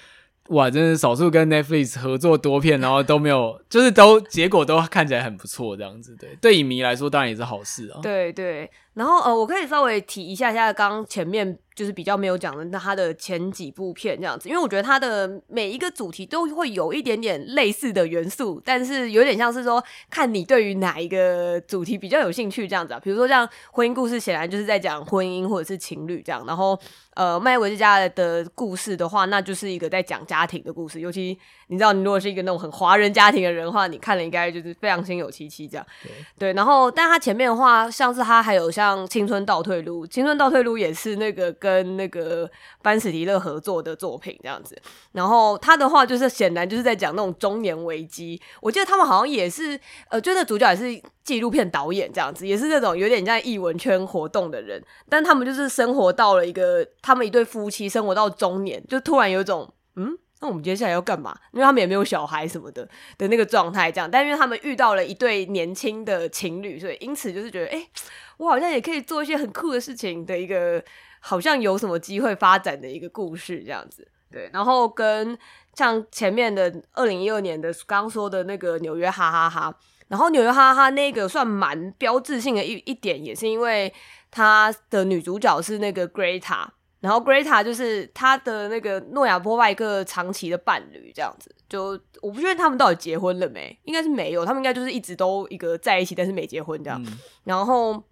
[0.51, 6.15] 哇，真是少数跟 Netflix 合作多片，然后都没有，就是都结果都看起来很不错，这样子。
[6.21, 8.01] 对，对影迷来说当然也是好事啊。
[8.03, 11.59] 对对，然后呃，我可以稍微提一下下刚前面。
[11.75, 23.01] 就是比较没有讲的，那他的前几部片这样子，因为我觉得他的每一个主题都会有一点点类似的元素，但是有点像是说，看你对于哪一个主题比较有兴趣这样子啊。
[23.03, 26.79] 比如说像婚姻故事，显然就是在讲婚姻或者是情侣这样，然后
[27.15, 31.01] 呃，麦维之家的故事的话，那就是一个在讲家庭的故事。
[31.01, 31.37] 尤其
[31.75, 35.87] 你知道，你如果是一个那种很华人家庭的人的话，你看了应该就是非常心有戚戚这样。
[36.03, 41.53] 对，对，然后但他前面的话，像是他还有像青春倒退路，青春倒退路也是那个。
[41.65, 42.51] 跟那个
[42.83, 44.77] 班史迪勒合作的作品这样子，
[45.13, 48.39] 然后他的话就是显然就是在讲那种中年危机。
[48.61, 54.83] 我记得他们好像也是，呃，就那主角也是纪录片导演这样子，也是那种有点像艺文圈活动的人。
[55.09, 61.37] 但他们就是生活到了一个，他们一对夫妻生活到中年，就突然有一种，嗯，那我们接下来要干嘛？
[61.51, 62.89] 因为他们也没有小孩什么的
[63.19, 64.09] 的那个状态这样。
[64.09, 67.89] 但因为他们遇到了一对年轻的情侣，所以因此就是觉得，哎、
[68.37, 70.85] 我好像也可以做一些很酷的事情的一个。
[71.27, 75.39] 好像有什么机会发展的一个故事这样子，对，然后跟
[75.73, 79.75] 像前面的二零一二年的刚说的那个纽约哈哈哈，
[80.09, 83.91] 然后纽约哈哈哈那个算蛮标志性的一一点，也是因为
[84.31, 86.67] 他的女主角是那个 Greta，
[87.05, 98.03] 然后 Greta 就是他的那个诺亚波外克长期的伴侣这样子，就我不确定他们到底结婚了没，应该是没有，他们应该就是一直都一个在一起，但是没结婚这样，嗯、然后。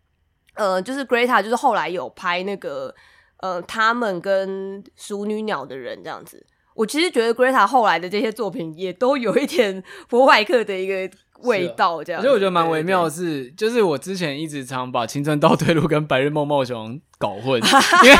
[0.55, 2.95] 呃，就是 Greta，就是后来有拍那个
[3.38, 6.45] 呃，他们跟淑女鸟的人这样子。
[6.74, 11.11] 我其实觉得 Greta 后来的这些作品也都有一点 波外克的一个
[11.45, 12.20] 味道，这样。
[12.20, 17.54] 所以、啊、我觉得蛮微妙的是，就是我之前一直常把《青春倒退路》跟《白日梦冒险王》搞混，
[18.02, 18.16] 因为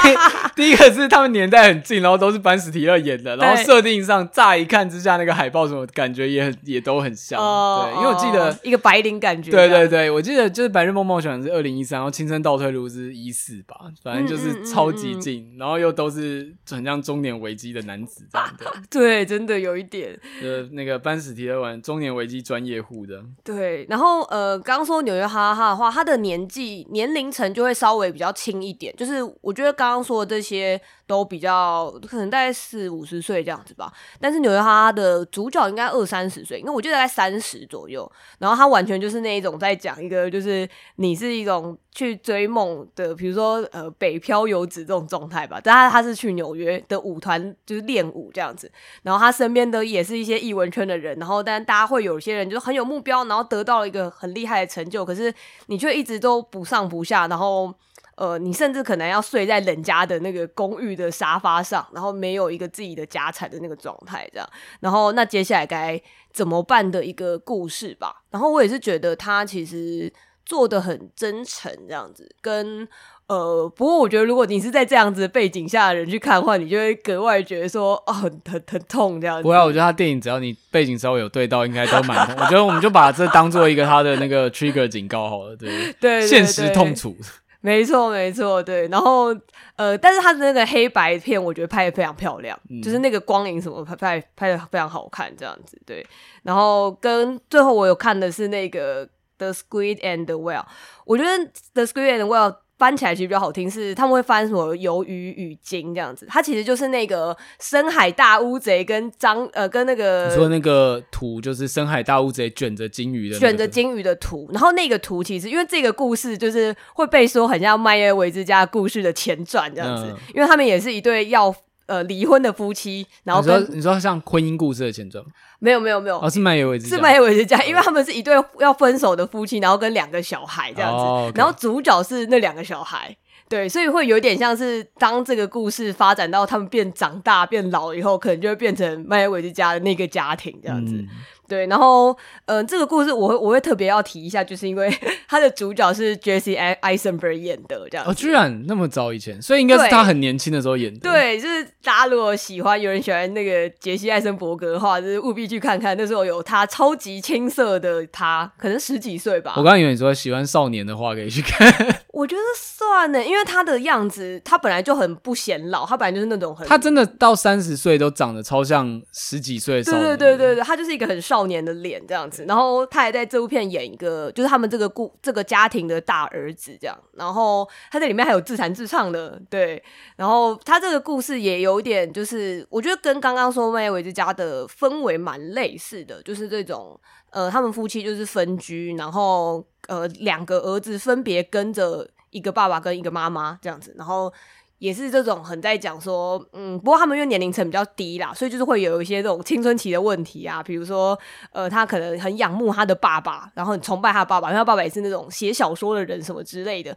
[0.55, 13.75] 第一个是他们年代很近，然后都是班史提勒演的，然后设定上乍一看之下那个海报什么感觉也很也都很像，哦、对，因为我记得、哦、一个白领感觉，对对对，我记得就是《白日梦冒险》是二零一三，然后《青春倒退录》是一四吧，
[14.05, 28.92] 反正就是超级近，嗯嗯嗯嗯，然后又都是很像中年危机的男子这样的，啊， 对，真的有一点，呃，那个班史提勒玩中年危机专业户的，对，然后呃，刚刚说纽约哈哈哈的话，他的年纪年龄层就会稍微比较轻一点。
[28.97, 48.71] 就是我觉得刚刚说的这些都比较可能大概四五十岁这样子吧，但是纽约哈的主角应该二三十岁，因为我觉得大概三十左右，然后他完全就是那一种在讲一个就是你是一种去追梦的，比如说呃北漂游子这种状态吧，但他他是去纽约的舞团就是练舞这样子，
[49.03, 55.33] 然后他身边的也是一些艺文圈的人，然后但大家会有些人就是很有目标，然后得到了一个很厉害的成就，可是
[55.67, 57.75] 你却一直都不上不下，然后。
[58.17, 64.49] 呃，你甚至可能要睡在人家的那个公寓的沙发上，然后没有一个自己的家产的那个状态，这样。
[64.81, 66.01] 然后，那接下来该
[66.33, 68.23] 怎么办的一个故事吧。
[68.31, 70.13] 然后，我也是觉得他其实
[70.45, 72.29] 做的很真诚，这样子。
[72.41, 72.87] 跟
[73.29, 79.43] 呃，不过我觉得如果你是在这样子的背景下的人去看的话，你就会格外觉得说，哦，很很很痛这样子。
[79.43, 82.37] 不要，我觉得他电影只要你背景稍微有对到，应该都蛮痛。
[82.39, 85.57] 我觉得我们就把这当做一个他的那个 trigger 警告好了，
[85.99, 87.17] 对， 现实痛楚。
[87.63, 89.35] 没错，没错，对，然后
[89.77, 96.07] 呃，但是他的那个黑白片，我觉得拍的非常漂亮，嗯、就是那个光影什么拍拍拍的非常好看，这样子，对。
[96.43, 99.07] 然后跟最后我有看的是那个
[99.39, 100.61] 《The Squid and the Whale》，
[101.07, 101.31] 我觉得
[101.73, 102.53] 《The Squid and the Whale》。
[102.83, 121.55] 翻起来其实比较好听，是他们会翻什么鱿鱼与鲸这样子，它其实就是那个深海大乌贼跟张呃跟那个你说那个图就是深海大乌贼卷着鲸鱼的卷着鲸鱼的图，然后那个图其实因为这个故事就是会被说很像麦耶维之家故事的前传这样子，嗯、因为他们也是一对要。
[121.87, 125.23] 呃，离婚的夫妻，然后跟你说，你说像婚姻故事的前传？
[125.59, 133.17] 没有，没有，没有，哦，是麦耶维之家，是之家，因为他们是一对要分手的夫妻，然后跟两个小孩这样子，然后主角是那两个小孩，
[133.49, 140.95] 对，所以会有点像是当这个故事发展到他们变长大变老以后，可能就会变成麦耶维之家的那个家庭这样子。
[140.95, 141.09] 嗯
[141.53, 144.91] 对，然后，嗯、呃，这个故事我会我会特别要提一下，就是因为
[145.29, 151.01] 他的主角是 Jesse Eisenberg 演的，这样哦，居然那么早以前，所以应该是他很年轻的时候演的。
[151.01, 159.53] 对，对，就是大家如果喜欢，有人喜欢那个杰西·艾森伯格的话，就是务必去看看，那时候有他超级青涩的他，可能十几岁吧。
[159.57, 161.71] 我刚刚以为你说喜欢少年的话，可以去看。
[162.13, 166.69] 我觉得算呢，因为他的样子，他本来就很不显老，他本来就是那种很……
[166.69, 170.03] 他真的到三十岁都长得超像十几岁的少年。
[170.03, 172.45] 对对对对对，他就是一个很少年的脸这样子。
[172.47, 176.95] 然后他还在这部片演一个，就是他们这个故这个家庭的大儿子这样。
[177.15, 179.83] 然后他在里面还有自弹自唱的，对。
[180.17, 187.01] 然后他这个故事也有点，就是我觉得跟刚刚说麦耶维之家的氛围蛮类似的，就是这种
[187.33, 189.67] 呃，他们夫妻就是分居，然后。
[189.89, 194.33] 呃，两个儿子分别跟着一个爸爸跟一个妈妈这样子，然后
[194.79, 201.19] 也是这种很在讲说，嗯，不过他们因为年龄层比较低啦，所以就是会有一些这种青春期的问题啊，比如说，
[201.51, 206.97] 呃，他可能很仰慕他的爸爸，然后很崇拜他的爸爸，因为他爸爸也是那种写小说的人什么之类的，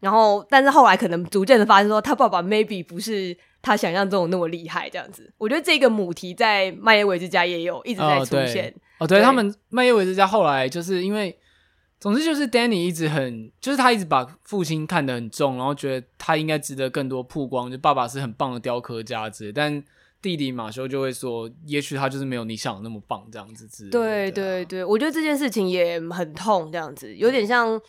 [0.00, 5.30] 然后但是后来可能逐渐的发现说，他爸爸 maybe 不是他想象中那么厉害这样子。
[5.36, 8.74] 我觉得这个母题在麦耶维之家也有一直在出现。
[9.02, 11.38] 哦对，他们麦耶维兹家后来就是因为。
[12.00, 17.70] 总之就是 Danny 一直很，就是他一直把父亲看得很重，然后觉得他应该值得更多曝光。
[17.70, 19.80] 就爸爸是很棒的雕刻家之类，但
[20.20, 23.90] 弟弟马修就会说，也许他就是没有你想的那么棒这样子之类。
[23.90, 27.80] 对对对，我觉得这件事情也很痛，这样子有点像。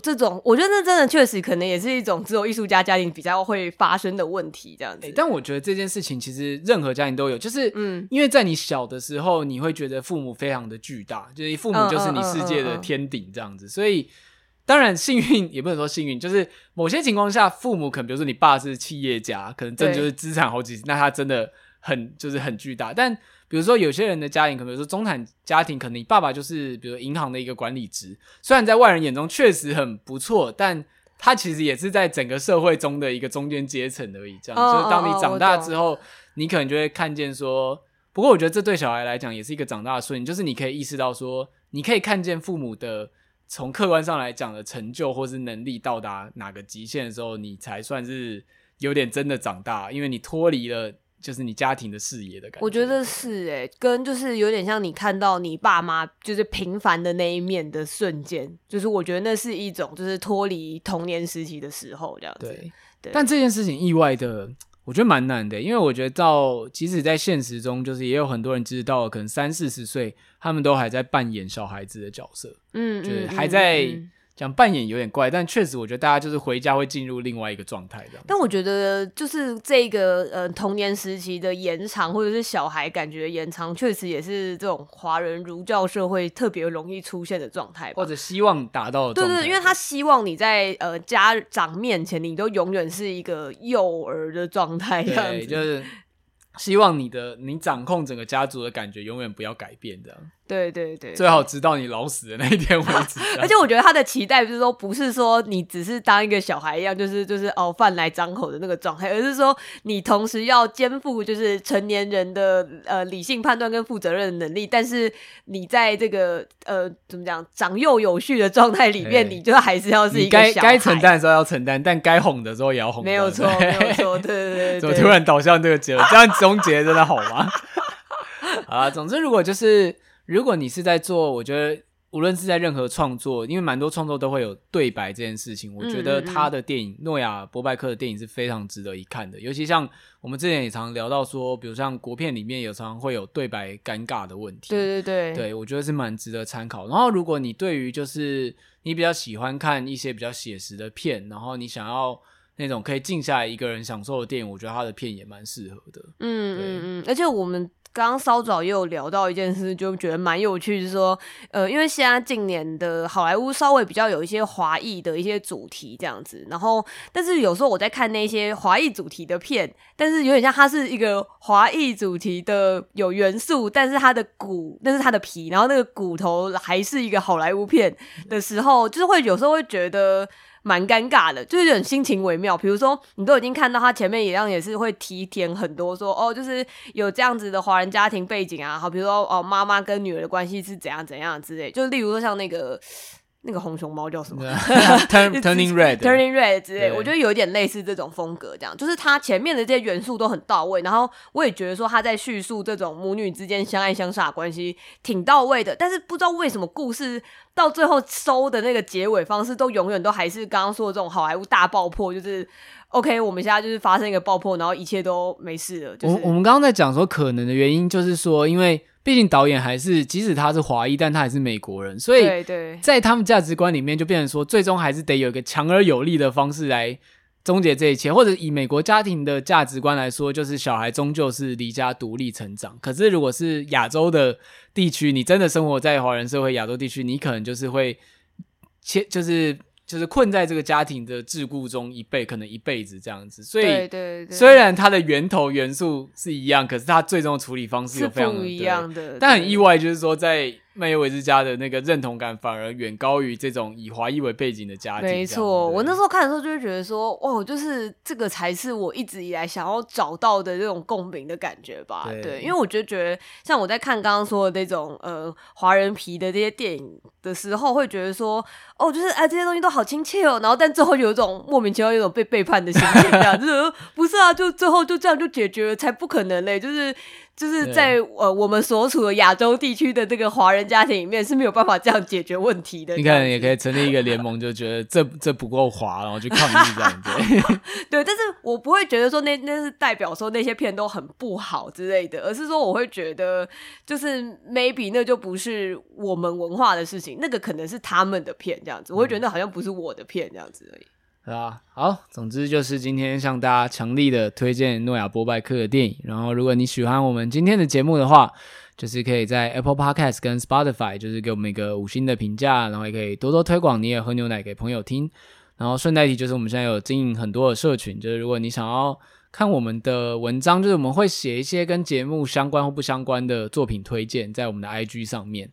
[0.00, 5.06] 这种我觉得那真的确实可能也是一种只有艺术家家庭比较会发生的问题，这样子。
[5.06, 13.68] 欸，但我觉得这件事情其实任何家庭都有，就是嗯，因为在你小的时候，你会觉得父母非常的巨大，就是父母就是你世界的天顶这样子。
[13.68, 14.08] 所以
[14.64, 23.18] 当然幸运也不能说幸运，就是某些情况下，父母可能比如说你爸是企业家，可能真的就是资产好几，那他真的很就是很巨大，但。
[23.52, 30.82] 比如说，有些人的家庭，可能说中产家庭，可能你爸爸就是比如银行的一个管理职，虽然在外人眼中确实很不错，但
[31.18, 34.38] 他其实也是在整个社会中的一个中间阶层而已。
[34.42, 35.98] 这样，哦、就是当你长大之后，哦、
[36.36, 37.78] 你可能就会看见说，
[38.14, 43.10] 不过我觉得这对小孩来讲也是一个长大的瞬间，就是你可以意识到说，你可以看见父母的
[43.46, 48.42] 从客观上来讲的成就或是能力到达哪个极限的时候，你才算是
[48.78, 50.94] 有点真的长大，因为你脱离了。
[51.22, 62.70] 就是你家庭的视野的感觉，我觉得是诶、欸，跟就是有点像你看到你爸妈就是平凡的那一面的瞬间，就是我觉得那是一种就是脱离童年时期的时候这样子。
[63.12, 64.50] 但这件事情意外的，
[64.84, 73.84] 我觉得蛮难的，因为我觉得到即使在现实中，就是也有很多人知道，可能三四十岁，他们都还在扮演小孩子的角色，嗯，就是还在。
[73.84, 78.24] 嗯嗯讲扮演有点怪，但确实我觉得大家就是回家会进入另外一个状态这样。
[78.26, 89.12] 但我觉得就是这个呃童年时期的延长，或者是小孩感觉延长，确实也是这种华人儒教社会特别容易出现的状态，或者希望达到。
[89.12, 95.46] 对对，因为他希望你在呃家长面前，你都永远是一个幼儿的状态，这样子。
[95.46, 95.84] 就是
[96.56, 100.18] 希望你的你掌控整个家族的感觉永远不要改变，这样。
[100.46, 103.20] 对对对，最好直到你老死的那一天为止。
[103.40, 115.10] 而且我觉得他的期待就是说，不是说你只是当一个小孩一样，就是就是哦饭来张口的那个状态，而是说你同时要肩负就是成年人的呃理性判断跟负责任的能力，但是
[115.46, 120.68] 你在这个呃怎么讲长幼有序的状态里面，你就还是要是一个小孩。
[120.68, 123.02] 该该承担的时候要承担，但该哄的时候也要哄。
[123.02, 124.80] 没有错，没有错， 对对对。
[124.80, 126.06] 怎么突然导向这个结论？
[126.10, 127.48] 这样终结真的好吗？
[128.68, 129.96] 啊，总之如果就是。
[130.26, 139.40] 如果你是在做，我觉得无论是在任何创作，因为蛮多创作都会有对白这件事情，我觉得他的电影诺亚伯拜克的电影是非常值得一看的。
[139.40, 139.88] 尤其像
[140.20, 146.86] 我们之前也常聊到说，比如像国片里面有常常会有对白尴尬的问题，对对对，对我觉得是蛮值得参考。
[146.86, 152.20] 然后如果你对于就是你比较喜欢看一些比较写实的片，然后你想要
[152.56, 156.02] 那种可以静下来一个人享受的电影，我觉得他的片也蛮适合的。
[156.18, 157.70] 嗯嗯嗯，而且我们。
[157.92, 161.18] 刚刚稍早也有聊到一件事，就觉得蛮有趣，是说，
[161.50, 177.94] 呃，因为现在近年的好莱坞稍微比较有一些华裔的一些主题这样子，然后，但是有时候我在看那些华裔主题的片，但是有点像它是一个华裔主题的有元素，但是它的骨，那是它的皮，然后那个骨头还是一个好莱坞片
[178.28, 180.28] 的时候，就是会有时候会觉得。
[180.62, 182.56] 蛮尴尬的，就是有点心情微妙。
[182.56, 188.78] 比如说，你都已经看到他前面一样，也是会提点很多说，说哦，就是有这样子的华人家庭背景啊。
[188.78, 191.70] 好，比如说哦，妈妈跟女儿的关系是怎样怎样之类。
[191.70, 192.80] 就例如说像那个。
[193.44, 194.42] 那个红熊猫叫什么？
[195.10, 207.22] Turning Red，Turning Red 之类，我觉得有点类似这种风格，这样就是它前面的这些元素都很到位，然后我也觉得说他在叙述这种母女之间相爱相杀的关系挺到位的，但是不知道为什么故事
[207.54, 212.48] 到最后收的那个结尾方式都永远都还是刚刚说的这种好莱坞大爆破，就是。
[212.92, 215.96] OK，我们现在就是发生一个爆破，然后一切都没事了。
[215.96, 222.22] 就是、我我们刚刚在讲说可能的原因，就是说，因为毕竟导演还是即使他是华裔，但他还是美国人，所以
[222.80, 226.98] 在他们价值观里面，就变成说，最终还是得有一个强而有力的方式来
[227.42, 228.12] 终结这一切。
[228.12, 232.78] 或者以美国家庭的价值观来说，就是小孩终究是离家独立成长。
[232.80, 234.38] 可是如果是亚洲的
[234.72, 237.98] 地区，你真的生活在华人社会亚洲地区，你可能就是会
[238.80, 239.58] 切就是。
[239.86, 243.42] 就是困在这个家庭的桎梏中一辈，可能一辈子这样子。
[243.42, 249.18] 所以，对对对，虽然它的源头元素是一样，可是它最终的处理方式有非常不一样的。
[249.18, 250.54] 但很意外，就是说在。
[250.74, 255.08] 麦耶维之家的那个认同感反而远高于这种以华裔为背景的家庭。
[255.08, 262.06] 没错，我那时候看的时候就会觉得说，哦，就是这个才是我一直以来想要找到的这种共鸣的感觉吧。
[262.08, 268.44] 对，对，因为我就觉得，像我在看刚刚说的那种呃华人皮的这些电影的时候，会觉得说，
[268.78, 274.32] 哦，就是哎这些东西都好亲切哦，然后但最后有一种莫名其妙有一种被背叛的心情，这样就是不是啊？
[274.32, 276.94] 就最后就这样就解决了，才不可能嘞，就是。
[277.34, 282.94] 就是在呃我们所处的亚洲地区的这个华人家庭里面是没有办法这样解决问题的。
[282.96, 287.10] 你看，也可以成立一个联盟，就觉得这这不够华，然后去抗议这样子。
[287.90, 293.48] 对，但是我不会觉得说那那是代表说那些片都很不好之类的，而是说我会觉得
[293.86, 298.92] 就是 maybe 那就不是我们文化的事情，那个可能是他们的片这样子。
[298.92, 300.86] 我会觉得那好像不是我的片这样子而已。
[301.24, 305.96] 对啊，好，总之就是今天向大家强力的推荐诺亚波拜克的电影。
[306.02, 308.28] 然后，如果你喜欢我们今天的节目的话，
[308.76, 315.08] 就是可以在 Apple Podcast 跟 Spotify，就是给我们一个五星的评价，然后也可以多多推广你也喝牛奶给朋友听。
[315.58, 318.98] 然后顺带提，就是我们现在有经营很多的社群，就是如果你想要
[319.30, 325.48] 看我们的文章，就是我们会写一些跟节目相关或不相关的作品推荐在我们的 IG 上面。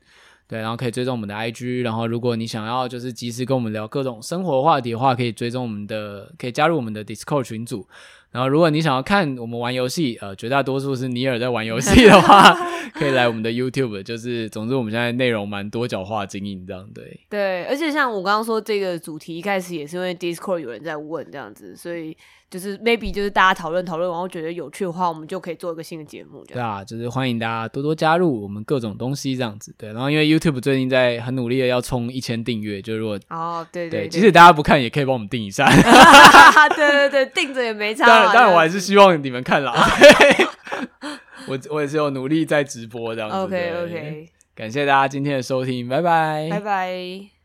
[0.50, 7.88] 对，然后可以追踪我们的 IG，然后如果你想要就是及时跟我们聊各种生活话题的话，可以追踪我们的，可以加入我们的 Discord 群组。
[8.32, 12.56] 然后如果你想要看我们玩游戏，呃，绝大多数是尼尔在玩游戏的话，
[12.96, 14.02] 可以来我们的 YouTube。
[14.02, 17.20] 就是总之我们现在内容蛮多角化经营这样，对。
[17.30, 22.18] 对，而且像我刚刚说这个主题一开始也是因为 Discord 有人在问这样子，所以。
[22.50, 26.44] 就是 maybe 就是大家讨论讨论，然后觉得有趣的话，我们就可以做一个新的节目。
[26.46, 29.74] 对啊，就是欢迎大家多多加入我们各种东西这样子。
[29.78, 35.70] 对，然后因为 YouTube 最近在很努力的要冲一千订阅，就如果哦对对，对，即使大家不看也可以帮我们订一下。
[36.76, 38.06] 对对对，订着也没差。
[38.08, 39.74] 当然当然，我还是希望你们看啦。
[41.48, 43.36] 我我也是有努力在直播这样子。
[43.36, 47.39] OK OK，感谢大家今天的收听，拜拜，拜拜。